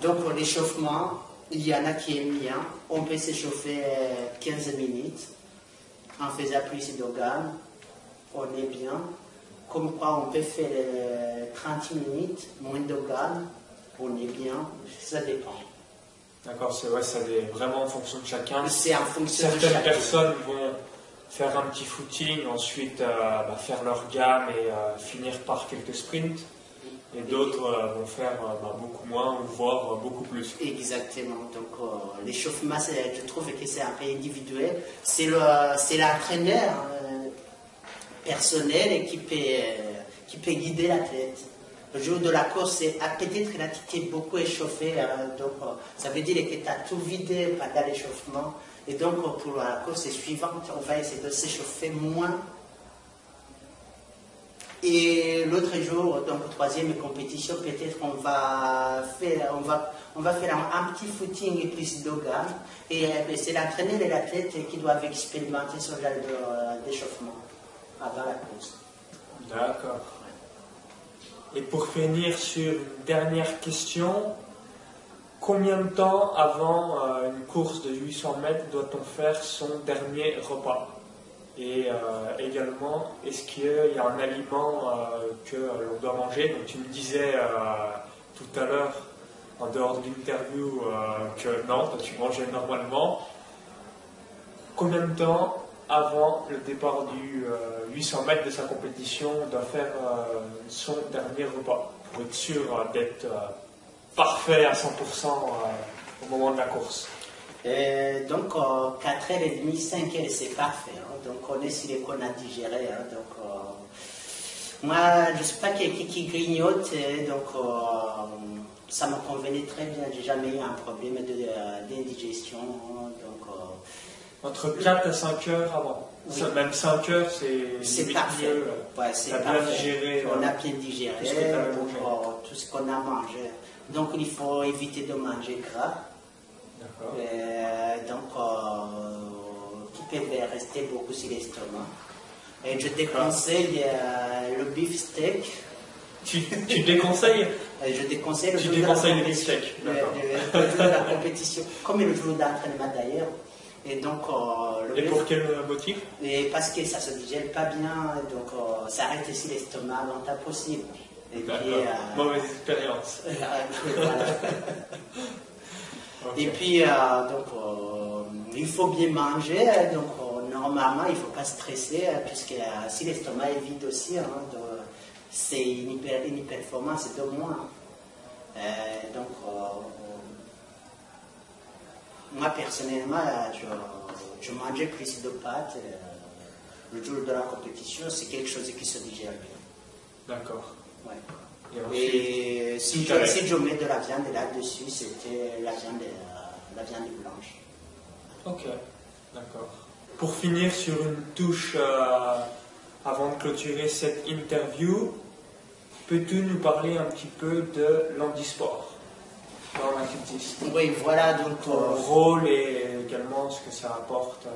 Donc, 0.02 0.16
l'échauffement, 0.36 1.20
il 1.50 1.66
y 1.66 1.74
en 1.74 1.84
a 1.84 1.92
qui 1.92 2.18
aiment 2.18 2.38
bien. 2.38 2.56
On 2.90 3.02
peut 3.02 3.16
s'échauffer 3.16 3.82
15 4.40 4.74
minutes 4.76 5.28
en 6.20 6.30
faisant 6.30 6.60
plus 6.68 6.96
de 6.96 7.04
gamme. 7.16 7.58
On 8.34 8.44
est 8.56 8.66
bien. 8.66 9.00
Comme 9.68 9.96
quoi, 9.96 10.24
on 10.26 10.32
peut 10.32 10.42
faire 10.42 10.68
30 11.54 11.90
euh, 11.92 12.10
minutes, 12.10 12.48
moins 12.60 12.80
de 12.80 12.98
gamme. 13.08 13.48
On 13.98 14.16
est 14.16 14.32
bien. 14.32 14.68
Ça 15.00 15.20
dépend. 15.22 15.54
D'accord, 16.46 16.74
c'est 16.74 16.88
ouais, 16.88 17.02
ça 17.02 17.20
est 17.20 17.50
vraiment 17.52 17.82
en 17.82 17.86
fonction 17.86 18.18
de 18.18 18.26
chacun. 18.26 18.68
C'est 18.68 18.94
en 18.94 19.04
fonction 19.04 19.48
Certaines 19.48 19.60
de 19.60 19.74
chacun. 19.74 19.90
personnes 19.90 20.34
vont 20.46 20.72
faire 21.30 21.58
un 21.58 21.62
petit 21.70 21.84
footing, 21.84 22.46
ensuite 22.46 23.00
euh, 23.00 23.06
bah, 23.48 23.56
faire 23.58 23.82
leur 23.82 24.06
gamme 24.08 24.50
et 24.50 24.70
euh, 24.70 24.96
finir 24.98 25.38
par 25.40 25.66
quelques 25.68 25.94
sprints. 25.94 26.40
Et 27.16 27.22
d'autres 27.22 27.64
euh, 27.64 27.94
vont 27.94 28.06
faire 28.06 28.32
bah, 28.62 28.76
beaucoup 28.78 29.06
moins 29.06 29.38
ou 29.40 29.44
voire 29.56 29.96
beaucoup 29.96 30.24
plus. 30.24 30.54
Exactement. 30.60 31.48
Donc 31.54 31.90
l'échauffement, 32.26 32.76
je 32.78 33.26
trouve 33.26 33.50
que 33.50 33.66
c'est 33.66 33.82
un 33.82 33.92
peu 33.98 34.04
individuel. 34.04 34.82
C'est 35.02 35.26
l'entraîneur 35.26 36.74
personnel 38.24 39.06
qui 39.06 39.16
peut, 39.16 39.34
qui 40.26 40.36
peut 40.36 40.52
guider 40.52 40.88
l'athlète. 40.88 41.38
Le 41.94 42.02
jour 42.02 42.18
de 42.18 42.28
la 42.28 42.42
course, 42.42 42.78
peut-être 42.78 43.56
là, 43.56 43.68
tu 43.68 44.00
t'es 44.00 44.06
beaucoup 44.06 44.36
échauffé, 44.36 45.00
hein, 45.00 45.28
donc 45.38 45.52
ça 45.96 46.10
veut 46.10 46.22
dire 46.22 46.44
que 46.44 46.56
tu 46.56 46.68
as 46.68 46.88
tout 46.88 46.98
vidé 46.98 47.56
pendant 47.56 47.86
l'échauffement. 47.86 48.54
Et 48.88 48.94
donc, 48.94 49.14
pour 49.38 49.56
la 49.56 49.82
course 49.84 50.08
suivante, 50.10 50.70
on 50.76 50.80
va 50.80 50.98
essayer 50.98 51.22
de 51.22 51.30
s'échauffer 51.30 51.90
moins. 51.90 52.40
Et 54.82 55.44
l'autre 55.44 55.74
jour, 55.80 56.20
donc 56.22 56.50
troisième 56.50 56.94
compétition, 56.96 57.54
peut-être 57.62 57.96
on 58.02 58.20
va 58.20 59.04
faire, 59.20 59.54
on 59.56 59.60
va, 59.60 59.92
on 60.16 60.20
va 60.20 60.34
faire 60.34 60.56
un, 60.56 60.92
petit 60.92 61.06
footing 61.06 61.62
et 61.62 61.68
plus 61.68 62.02
de 62.02 62.10
gamme. 62.10 62.52
Et, 62.90 63.06
c'est 63.36 63.52
l'entraîneur 63.52 64.02
et 64.02 64.08
l'athlète 64.08 64.52
qui 64.68 64.78
doivent 64.78 65.04
expérimenter 65.04 65.78
ce 65.78 65.92
genre 65.92 66.10
d'échauffement 66.84 67.36
avant 68.02 68.26
la 68.26 68.34
course. 68.34 68.74
D'accord. 69.48 70.23
Et 71.56 71.62
pour 71.62 71.86
finir 71.88 72.36
sur 72.36 72.72
une 72.72 73.04
dernière 73.06 73.60
question, 73.60 74.34
Combien 75.46 75.76
de 75.76 75.90
temps 75.90 76.32
avant 76.36 76.96
euh, 77.04 77.30
une 77.30 77.44
course 77.44 77.82
de 77.82 77.90
800 77.90 78.38
mètres 78.38 78.64
doit-on 78.72 79.04
faire 79.04 79.36
son 79.36 79.68
dernier 79.84 80.36
repas? 80.40 80.88
Et 81.58 81.88
euh, 81.90 82.38
également, 82.38 83.12
est-ce 83.26 83.44
qu'il 83.44 83.92
y 83.94 83.98
a 83.98 84.06
un 84.06 84.18
aliment 84.18 84.88
euh, 84.88 85.32
que 85.44 85.56
l'on 85.56 86.00
doit 86.00 86.14
manger? 86.14 86.48
Donc, 86.48 86.64
Tu 86.64 86.78
me 86.78 86.86
disais 86.86 87.34
tout 88.38 88.58
à 88.58 88.64
l'heure, 88.64 88.94
en 89.60 89.66
dehors 89.66 89.98
de 89.98 90.06
l'interview, 90.06 90.80
que 91.36 91.66
non, 91.68 91.90
tu 92.02 92.16
mangeais 92.16 92.46
normalement. 92.50 93.28
Combien 94.76 95.02
de 95.02 95.14
temps 95.14 95.62
avant 95.94 96.46
le 96.50 96.58
départ 96.58 97.06
du 97.06 97.44
800 97.94 98.24
mètres 98.24 98.44
de 98.44 98.50
sa 98.50 98.62
compétition 98.64 99.30
doit 99.50 99.62
faire 99.62 99.92
son 100.68 100.96
dernier 101.12 101.44
repas 101.44 101.92
pour 102.12 102.22
être 102.22 102.34
sûr 102.34 102.62
d'être 102.92 103.26
parfait 104.14 104.64
à 104.64 104.72
100% 104.72 105.26
euh, 105.26 105.28
au 106.24 106.28
moment 106.28 106.52
de 106.52 106.58
la 106.58 106.64
course 106.64 107.08
euh, 107.66 108.28
donc, 108.28 108.52
4h30, 108.54 109.74
5h, 109.74 110.28
c'est 110.28 110.54
parfait. 110.54 110.90
Hein. 110.98 111.14
Donc, 111.24 111.38
on 111.48 111.62
est 111.62 111.70
sur 111.70 111.88
les 111.88 112.00
qu'on 112.00 112.12
a 112.12 112.28
digéré. 112.36 112.88
Hein. 112.92 113.04
Donc, 113.10 113.38
euh, 113.42 114.86
moi, 114.86 115.32
je 115.32 115.38
ne 115.38 115.42
suis 115.42 115.56
pas 115.56 115.70
quelqu'un 115.70 116.04
qui 116.04 116.26
grignote. 116.26 116.90
Donc, 117.26 117.62
ça 118.90 119.06
me 119.06 119.14
convenait 119.26 119.62
très 119.62 119.86
bien. 119.86 120.04
J'ai 120.14 120.22
jamais 120.22 120.48
eu 120.48 120.58
un 120.58 120.74
problème 120.74 121.16
d'indigestion. 121.88 122.58
Entre 124.44 124.68
4 124.78 125.08
et 125.08 125.12
5 125.12 125.48
heures 125.48 125.74
avant. 125.74 126.10
Même 126.54 126.72
5 126.72 127.08
heures, 127.10 127.30
c'est 127.82 128.12
parfait. 128.12 128.46
Mieux. 128.46 128.64
Ouais, 128.96 129.10
c'est 129.12 129.30
Bien 129.42 129.60
digéré, 129.70 130.24
on 130.26 130.42
a 130.42 130.50
bien 130.52 130.72
digéré 130.72 131.14
tout 132.48 132.54
ce 132.54 132.70
qu'on 132.70 132.86
a 132.88 132.98
mangé. 132.98 133.50
Donc 133.90 134.10
il 134.16 134.28
faut 134.28 134.62
éviter 134.62 135.02
de 135.02 135.14
manger 135.14 135.60
gras. 135.62 135.94
Euh, 137.02 137.96
donc 138.08 138.30
euh, 138.36 140.08
qui 140.10 140.18
peut 140.18 140.24
rester 140.52 140.88
beaucoup 140.92 141.12
sur 141.12 141.30
l'estomac. 141.30 141.86
Et 142.64 142.78
je 142.78 142.88
déconseille 142.88 143.82
euh, 143.84 144.58
le 144.58 144.64
beef 144.64 144.98
steak. 144.98 145.50
Tu, 146.24 146.42
tu 146.66 146.82
déconseilles 146.82 147.48
Je 147.86 148.06
déconseille 148.06 148.52
le 148.52 148.60
tu 148.60 148.68
déconseilles 148.68 149.22
le 149.26 149.34
steak. 149.34 149.74
Le, 149.84 149.92
jour 149.92 150.84
de 150.84 150.88
la 150.88 151.00
compétition, 151.00 151.62
comme 151.82 152.00
le 152.00 152.14
jour 152.14 152.34
d'entraînement 152.34 152.92
d'ailleurs. 152.94 153.28
Et 153.86 153.96
donc, 153.96 154.22
Et 154.96 155.02
pour 155.02 155.24
quel 155.26 155.46
motif? 155.68 155.98
Et 156.22 156.44
Parce 156.44 156.70
que 156.70 156.84
ça 156.84 156.98
ne 156.98 157.02
se 157.02 157.18
digère 157.18 157.52
pas 157.52 157.64
bien, 157.64 158.22
donc 158.30 158.50
ça 158.88 159.06
reste 159.08 159.28
ici 159.28 159.48
l'estomac 159.48 160.04
longtemps 160.08 160.38
possible. 160.44 160.84
Et 161.34 161.40
puis, 161.40 161.52
euh, 161.52 161.84
Mauvaise 162.16 162.44
expérience. 162.44 163.22
Et 166.38 166.46
puis, 166.48 166.82
euh, 166.82 166.86
donc, 167.28 167.46
euh, 167.54 168.22
il 168.54 168.66
faut 168.66 168.86
bien 168.88 169.10
manger. 169.10 169.66
Donc, 169.92 170.04
normalement, 170.50 171.04
il 171.06 171.14
ne 171.14 171.18
faut 171.18 171.32
pas 171.32 171.44
stresser, 171.44 172.08
puisque 172.26 172.54
si 172.88 173.04
l'estomac 173.04 173.50
est 173.50 173.60
vide 173.60 173.84
aussi, 173.86 174.18
hein, 174.18 174.24
c'est 175.30 175.62
une, 175.62 175.92
hyper, 175.92 176.24
une 176.24 176.44
performance 176.44 177.10
de 177.16 177.22
moins. 177.24 177.68
donc, 179.14 179.28
moi, 182.34 182.50
personnellement, 182.50 183.22
je, 183.52 184.46
je, 184.46 184.52
mangeais 184.52 184.86
plus 184.86 185.22
de 185.22 185.28
pâtes. 185.30 185.76
le 186.92 187.02
jour 187.02 187.24
de 187.26 187.32
la 187.32 187.42
compétition, 187.42 188.08
c'est 188.10 188.26
quelque 188.26 188.48
chose 188.48 188.70
qui 188.76 188.84
se 188.84 188.98
digère 188.98 189.32
bien. 189.32 190.36
D'accord. 190.36 190.74
Et, 191.92 192.76
si, 192.78 193.04
je, 193.04 193.56
mets 193.56 193.74
de 193.74 193.86
la 193.86 193.98
viande 193.98 194.32
là-dessus, 194.32 194.88
c'était 194.88 195.60
la 195.62 195.72
viande, 195.72 196.02
euh, 196.02 196.76
la 196.76 196.82
viande 196.82 197.08
blanche. 197.20 197.54
Ok, 198.46 198.64
d'accord. 199.34 199.70
Pour 200.18 200.34
finir 200.34 200.72
sur 200.72 200.94
une 201.02 201.22
touche, 201.34 201.76
euh, 201.76 202.38
avant 203.04 203.30
de 203.30 203.34
clôturer 203.36 203.88
cette 203.88 204.26
interview, 204.28 205.14
peux-tu 206.06 206.36
nous 206.36 206.58
parler 206.58 206.96
un 206.96 207.04
petit 207.04 207.26
peu 207.26 207.62
de 207.74 208.16
l'handisport? 208.16 208.93
Oui, 210.74 210.92
voilà 211.02 211.34
donc. 211.34 211.60
Ton 211.62 211.72
euh, 211.72 211.94
rôle 211.94 212.48
et 212.48 212.86
également 213.06 213.50
ce 213.50 213.60
que 213.62 213.74
ça 213.74 213.88
apporte 213.88 214.46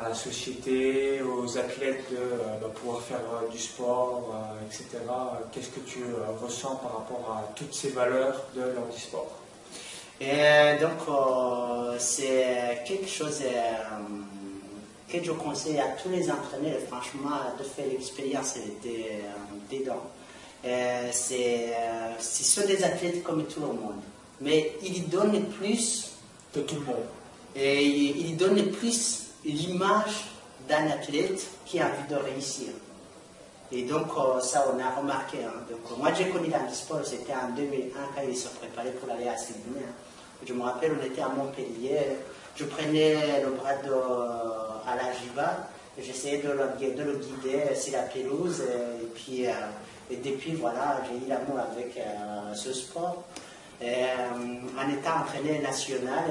à 0.00 0.08
la 0.08 0.14
société, 0.14 1.20
aux 1.22 1.58
athlètes 1.58 2.10
de, 2.10 2.16
euh, 2.16 2.68
pouvoir 2.74 3.02
faire 3.02 3.20
euh, 3.20 3.50
du 3.50 3.58
sport, 3.58 4.34
euh, 4.34 4.66
etc. 4.66 4.86
Qu'est-ce 5.52 5.68
que 5.68 5.80
tu 5.80 6.04
ressens 6.42 6.76
par 6.76 6.98
rapport 6.98 7.36
à 7.36 7.52
toutes 7.54 7.74
ces 7.74 7.90
valeurs 7.90 8.44
de 8.54 8.62
l'handisport? 8.62 9.30
Et 10.20 10.76
donc, 10.78 10.98
c'est 11.98 12.82
quelque 12.86 13.08
chose 13.08 13.40
que 15.08 15.24
je 15.24 15.32
conseille 15.32 15.80
à 15.80 15.88
tous 16.02 16.10
les 16.10 16.30
entraîneurs, 16.30 16.78
franchement, 16.88 17.38
de 17.58 17.64
faire 17.64 17.86
l'expérience 17.86 18.56
dedans. 19.72 20.02
C'est, 20.62 21.74
ce 22.18 22.44
sont 22.44 22.66
des 22.66 22.82
athlètes 22.84 23.22
comme 23.22 23.44
tout 23.46 23.60
le 23.60 23.66
monde, 23.66 24.02
mais 24.40 24.72
ils 24.82 25.08
donnent 25.08 25.44
plus 25.46 26.12
que 26.52 26.60
tout 26.60 26.76
le 26.76 26.82
monde. 26.82 27.06
Et 27.56 27.84
ils 27.84 28.36
donnent 28.36 28.70
plus 28.70 29.30
l'image 29.44 30.26
d'un 30.68 30.86
athlète 30.90 31.46
qui 31.64 31.80
a 31.80 31.86
envie 31.86 32.08
de 32.08 32.16
réussir. 32.16 32.68
Et 33.72 33.82
donc, 33.82 34.08
euh, 34.16 34.40
ça, 34.40 34.66
on 34.74 34.80
a 34.80 35.00
remarqué. 35.00 35.38
Hein. 35.44 35.52
Donc, 35.70 35.96
moi, 35.96 36.12
j'ai 36.12 36.28
connu 36.28 36.48
dans 36.48 36.58
le 36.58 37.04
c'était 37.04 37.32
en 37.32 37.54
2001 37.54 37.98
quand 38.14 38.22
ils 38.28 38.36
se 38.36 38.48
préparaient 38.48 38.90
pour 38.90 39.12
aller 39.12 39.28
à 39.28 39.36
Sydney. 39.36 39.78
Hein. 39.78 39.92
Je 40.44 40.52
me 40.52 40.62
rappelle, 40.62 40.92
on 41.00 41.06
était 41.06 41.22
à 41.22 41.28
Montpellier. 41.28 41.98
Je 42.56 42.64
prenais 42.64 43.42
le 43.44 43.50
bras 43.52 43.74
de, 43.76 43.92
à 43.92 44.96
la 44.96 45.12
j'essayais 45.98 46.38
de 46.38 46.48
le, 46.48 46.94
de 46.94 47.02
le 47.02 47.18
guider 47.18 47.74
sur 47.76 47.92
la 47.92 48.02
pelouse. 48.02 48.60
Et, 48.60 49.06
puis, 49.14 49.46
euh, 49.46 49.52
et 50.10 50.16
depuis, 50.16 50.54
voilà, 50.54 51.00
j'ai 51.06 51.26
eu 51.26 51.28
l'amour 51.28 51.58
avec 51.58 51.96
euh, 51.96 52.54
ce 52.54 52.72
sport. 52.72 53.24
en 53.80 54.88
étant 54.90 55.20
entraîneur 55.22 55.62
national, 55.62 56.24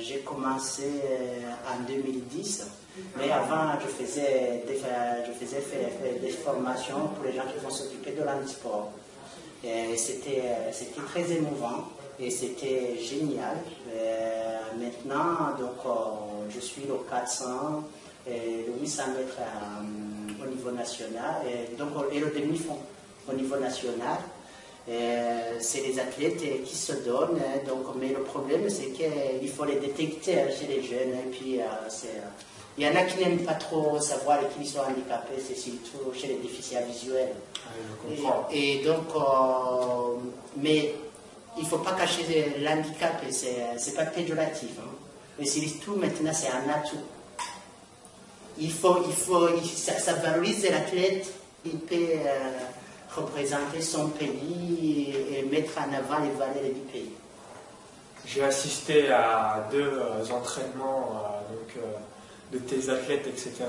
j'ai 0.00 0.20
commencé 0.20 0.84
euh, 1.04 1.50
en 1.70 1.82
2010, 1.86 2.66
mais 3.16 3.30
avant, 3.30 3.78
je 3.80 3.86
faisais 3.86 4.64
des, 4.66 4.80
je 5.26 5.32
faisais 5.32 5.62
des 6.20 6.30
formations 6.30 7.08
pour 7.14 7.24
les 7.24 7.32
gens 7.32 7.44
qui 7.52 7.62
vont 7.62 7.70
s'occuper 7.70 8.12
de 8.12 8.22
l'handisport. 8.22 8.90
C'était 9.62 10.42
très 11.06 11.32
émouvant 11.32 11.84
et 12.18 12.30
c'était 12.30 12.96
génial. 12.98 13.58
Euh, 13.92 14.58
maintenant, 14.78 15.56
donc, 15.58 15.84
euh, 15.86 16.50
je 16.50 16.60
suis 16.60 16.82
le 16.82 16.94
400 17.08 17.84
et 18.26 18.66
le 18.66 18.80
800 18.80 19.02
mètres 19.16 19.38
au 19.38 20.09
national 20.82 21.34
et, 21.46 21.76
donc, 21.76 21.90
et 22.12 22.18
le 22.18 22.30
demi-fond 22.30 22.78
au 23.28 23.34
niveau 23.34 23.56
national. 23.56 24.18
Euh, 24.88 25.56
c'est 25.60 25.82
les 25.82 25.98
athlètes 26.00 26.64
qui 26.64 26.76
se 26.76 26.92
donnent. 27.04 27.40
Donc, 27.66 27.94
mais 28.00 28.08
le 28.08 28.22
problème, 28.22 28.68
c'est 28.68 28.90
qu'il 28.90 29.48
faut 29.48 29.64
les 29.64 29.76
détecter 29.76 30.36
chez 30.58 30.66
les 30.66 30.82
jeunes. 30.82 31.14
Et 31.14 31.30
puis, 31.30 31.60
euh, 31.60 31.64
euh, 31.64 32.20
il 32.78 32.84
y 32.84 32.88
en 32.88 32.96
a 32.96 33.02
qui 33.02 33.18
n'aiment 33.18 33.44
pas 33.44 33.54
trop 33.54 34.00
savoir 34.00 34.38
qu'ils 34.48 34.66
sont 34.66 34.80
handicapés, 34.80 35.42
c'est 35.46 35.56
surtout 35.56 36.12
chez 36.14 36.28
les 36.28 36.36
déficients 36.36 36.80
visuels. 36.90 37.34
Ah, 38.26 38.48
et, 38.50 38.82
donc, 38.82 39.08
mais 40.56 40.94
il 41.58 41.64
ne 41.64 41.68
faut 41.68 41.78
pas 41.78 41.92
cacher 41.92 42.54
l'handicap, 42.60 43.22
ce 43.30 43.46
n'est 43.46 43.96
pas 43.96 44.06
péjoratif. 44.06 44.70
Hein. 44.78 44.90
Mais 45.38 45.44
surtout, 45.44 45.96
maintenant, 45.96 46.32
c'est 46.32 46.48
un 46.48 46.68
atout. 46.72 47.04
Il 48.60 48.70
faut, 48.70 48.98
il 49.06 49.14
faut, 49.14 49.48
ça, 49.64 50.14
valorise 50.14 50.68
l'athlète, 50.70 51.32
il 51.64 51.78
peut 51.78 51.96
représenter 53.16 53.80
son 53.80 54.08
pays 54.08 55.14
et 55.32 55.42
mettre 55.44 55.78
en 55.78 55.92
avant 55.92 56.22
les 56.22 56.30
valeurs 56.32 56.72
du 56.74 56.80
pays. 56.92 57.12
J'ai 58.26 58.44
assisté 58.44 59.10
à 59.10 59.66
deux 59.72 59.80
euh, 59.80 60.24
entraînements 60.32 61.40
euh, 61.50 61.78
euh, 61.78 62.52
de 62.52 62.58
tes 62.58 62.90
athlètes, 62.90 63.26
etc. 63.26 63.64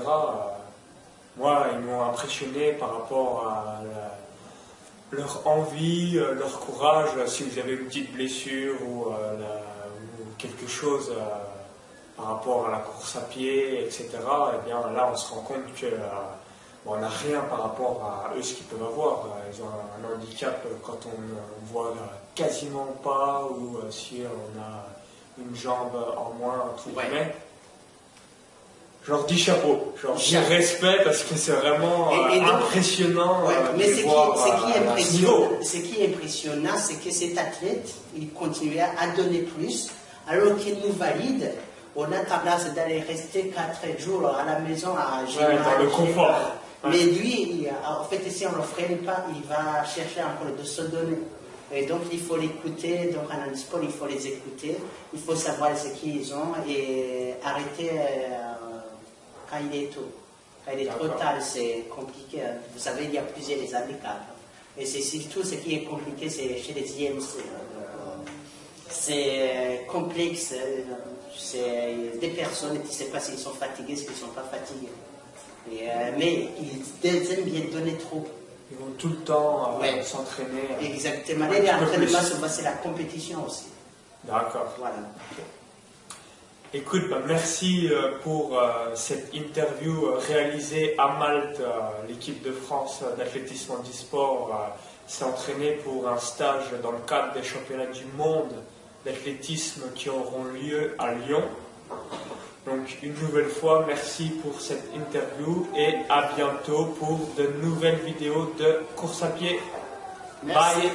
moi, 1.36 1.66
ils 1.72 1.80
m'ont 1.80 2.04
impressionné 2.04 2.72
par 2.74 2.92
rapport 2.98 3.46
à 3.46 3.82
leur 5.10 5.46
envie, 5.46 6.18
euh, 6.18 6.34
leur 6.34 6.60
courage. 6.60 7.10
Si 7.26 7.44
vous 7.44 7.58
avez 7.58 7.72
une 7.72 7.86
petite 7.86 8.12
blessure 8.12 8.76
ou, 8.86 9.06
euh, 9.06 9.36
quelque 10.38 10.68
chose 10.68 11.10
euh, 11.10 11.20
par 12.22 12.30
rapport 12.36 12.66
à 12.68 12.70
la 12.70 12.78
course 12.78 13.16
à 13.16 13.20
pied, 13.22 13.80
etc., 13.84 14.08
eh 14.54 14.64
bien 14.68 14.78
là 14.94 15.10
on 15.12 15.16
se 15.16 15.28
rend 15.32 15.40
compte 15.40 15.74
que 15.80 15.86
euh, 15.86 15.98
on 16.86 16.96
n'a 16.96 17.08
rien 17.08 17.40
par 17.50 17.62
rapport 17.62 18.00
à 18.04 18.36
eux 18.36 18.42
ce 18.42 18.54
qu'ils 18.54 18.66
peuvent 18.66 18.86
avoir. 18.86 19.24
Euh, 19.26 19.50
Ils 19.52 19.60
ont 19.62 19.66
un 19.66 20.14
handicap 20.14 20.62
euh, 20.66 20.74
quand 20.84 20.98
on 21.06 21.20
ne 21.20 21.72
voit 21.72 21.94
quasiment 22.34 22.86
pas 23.02 23.42
ou 23.50 23.78
si 23.90 24.22
on 24.24 24.60
a 24.60 24.86
une 25.44 25.54
jambe 25.56 25.96
en 26.16 26.32
moins, 26.38 26.64
entre 26.72 26.86
Ouais. 26.96 27.04
guillemets. 27.04 27.34
Je 29.04 29.10
leur 29.10 29.24
dis 29.24 29.36
chapeau, 29.38 29.92
je 30.00 30.06
leur 30.06 30.14
dis 30.16 30.36
respect 30.38 30.98
parce 31.02 31.24
que 31.24 31.34
c'est 31.36 31.52
vraiment 31.52 32.08
Et- 32.30 32.36
et 32.36 32.40
donc- 32.40 32.48
impressionnant 32.50 33.44
Ouais, 33.46 33.54
mais 33.76 33.88
ce 33.88 33.96
qui, 33.96 35.82
qui 35.82 36.00
est 36.02 36.08
impressionnant, 36.14 36.76
c'est 36.76 36.94
que 37.04 37.10
cet 37.10 37.36
athlète, 37.36 37.92
il 38.16 38.32
continuait 38.32 38.80
à 38.80 39.08
donner 39.16 39.40
plus, 39.40 39.90
alors 40.28 40.56
qu'il 40.56 40.76
nous 40.86 40.92
valide. 40.92 41.50
On 41.94 42.04
a 42.04 42.18
tendance 42.20 42.72
d'aller 42.74 43.00
rester 43.00 43.48
4 43.48 44.00
jours 44.00 44.26
à 44.26 44.44
la 44.44 44.58
maison 44.60 44.94
à 44.96 45.24
gérer. 45.26 45.56
dans 45.56 45.82
le 45.82 45.88
confort. 45.88 46.52
Mais 46.88 47.04
lui, 47.04 47.66
en 47.86 48.04
fait, 48.04 48.28
si 48.30 48.46
on 48.46 48.52
ne 48.52 48.56
le 48.56 48.62
freine 48.62 48.98
pas, 48.98 49.24
il 49.28 49.42
va 49.48 49.84
chercher 49.84 50.22
encore 50.22 50.56
de 50.58 50.64
se 50.64 50.82
donner. 50.82 51.18
Et 51.72 51.86
donc, 51.86 52.00
il 52.12 52.20
faut 52.20 52.36
l'écouter. 52.36 53.10
Donc, 53.12 53.24
en 53.30 53.48
handisport, 53.48 53.80
il 53.82 53.90
faut 53.90 54.06
les 54.06 54.26
écouter. 54.26 54.76
Il 55.12 55.20
faut 55.20 55.36
savoir 55.36 55.76
ce 55.76 55.88
qu'ils 55.88 56.32
ont 56.34 56.54
et 56.68 57.34
arrêter 57.44 57.90
euh, 57.92 58.54
quand 59.48 59.58
il 59.70 59.84
est 59.84 59.86
tôt. 59.86 60.10
Quand 60.64 60.72
il 60.76 60.86
est 60.86 60.90
trop 60.90 61.08
tard, 61.08 61.34
c'est 61.40 61.84
compliqué. 61.94 62.38
Vous 62.74 62.80
savez, 62.80 63.04
il 63.04 63.14
y 63.14 63.18
a 63.18 63.22
plusieurs 63.22 63.58
handicaps. 63.58 64.32
Et 64.76 64.86
c'est 64.86 65.02
surtout 65.02 65.42
ce 65.44 65.54
qui 65.56 65.74
est 65.74 65.84
compliqué, 65.84 66.28
c'est 66.30 66.56
chez 66.58 66.72
les 66.72 67.04
IMC. 67.04 67.42
C'est 68.88 69.86
complexe. 69.90 70.54
Euh, 71.32 72.10
C'est 72.12 72.18
des 72.20 72.28
personnes 72.28 72.80
qui 72.82 72.88
ne 72.88 72.92
savent 72.92 73.08
pas 73.12 73.20
s'ils 73.20 73.38
sont 73.38 73.50
fatigués, 73.54 73.96
s'ils 73.96 74.10
ne 74.10 74.14
sont 74.16 74.28
pas 74.28 74.44
fatigués. 74.50 74.92
Et, 75.70 75.88
euh, 75.88 76.10
mais 76.18 76.48
ils 76.60 77.06
aiment 77.32 77.44
bien 77.44 77.62
donner 77.72 77.94
trop. 77.96 78.26
Ils 78.70 78.76
vont 78.78 78.92
tout 78.98 79.08
le 79.10 79.16
temps 79.16 79.76
euh, 79.76 79.80
Ouais. 79.82 80.02
s'entraîner. 80.02 80.68
Exactement. 80.82 81.46
Petit 81.48 81.60
peu 81.60 81.68
entraînements, 81.84 82.18
plus. 82.18 82.26
souvent, 82.26 82.48
c'est 82.48 82.62
la 82.62 82.72
compétition 82.72 83.44
aussi. 83.46 83.66
D'accord. 84.24 84.66
Voilà. 84.78 84.94
Écoute, 86.74 87.02
bah, 87.10 87.18
merci 87.26 87.88
euh, 87.92 88.12
pour 88.22 88.58
euh, 88.58 88.94
cette 88.94 89.34
interview 89.34 90.06
euh, 90.06 90.16
réalisée 90.26 90.94
à 90.98 91.08
Malte. 91.18 91.60
Euh, 91.60 91.68
L'équipe 92.08 92.42
de 92.42 92.50
France 92.52 93.00
euh, 93.02 93.14
d'athlétisme 93.16 93.72
handisport 93.72 94.48
euh, 94.50 94.74
s'est 95.06 95.24
entraînée 95.24 95.72
pour 95.84 96.08
un 96.08 96.16
stage 96.18 96.64
dans 96.82 96.92
le 96.92 96.98
cadre 97.06 97.34
des 97.34 97.42
championnats 97.42 97.86
du 97.92 98.06
monde 98.16 98.54
d'athlétisme 99.04 99.82
qui 99.94 100.08
auront 100.08 100.44
lieu 100.44 100.94
à 100.98 101.14
Lyon. 101.14 101.42
Donc 102.66 102.98
une 103.02 103.14
nouvelle 103.14 103.48
fois, 103.48 103.84
merci 103.86 104.30
pour 104.42 104.60
cette 104.60 104.88
interview 104.94 105.66
et 105.76 105.94
à 106.08 106.30
bientôt 106.36 106.86
pour 106.98 107.18
de 107.36 107.48
nouvelles 107.62 108.00
vidéos 108.04 108.52
de 108.58 108.80
course 108.94 109.22
à 109.22 109.28
pied. 109.28 109.58
Merci. 110.44 110.80
Bye 110.80 110.92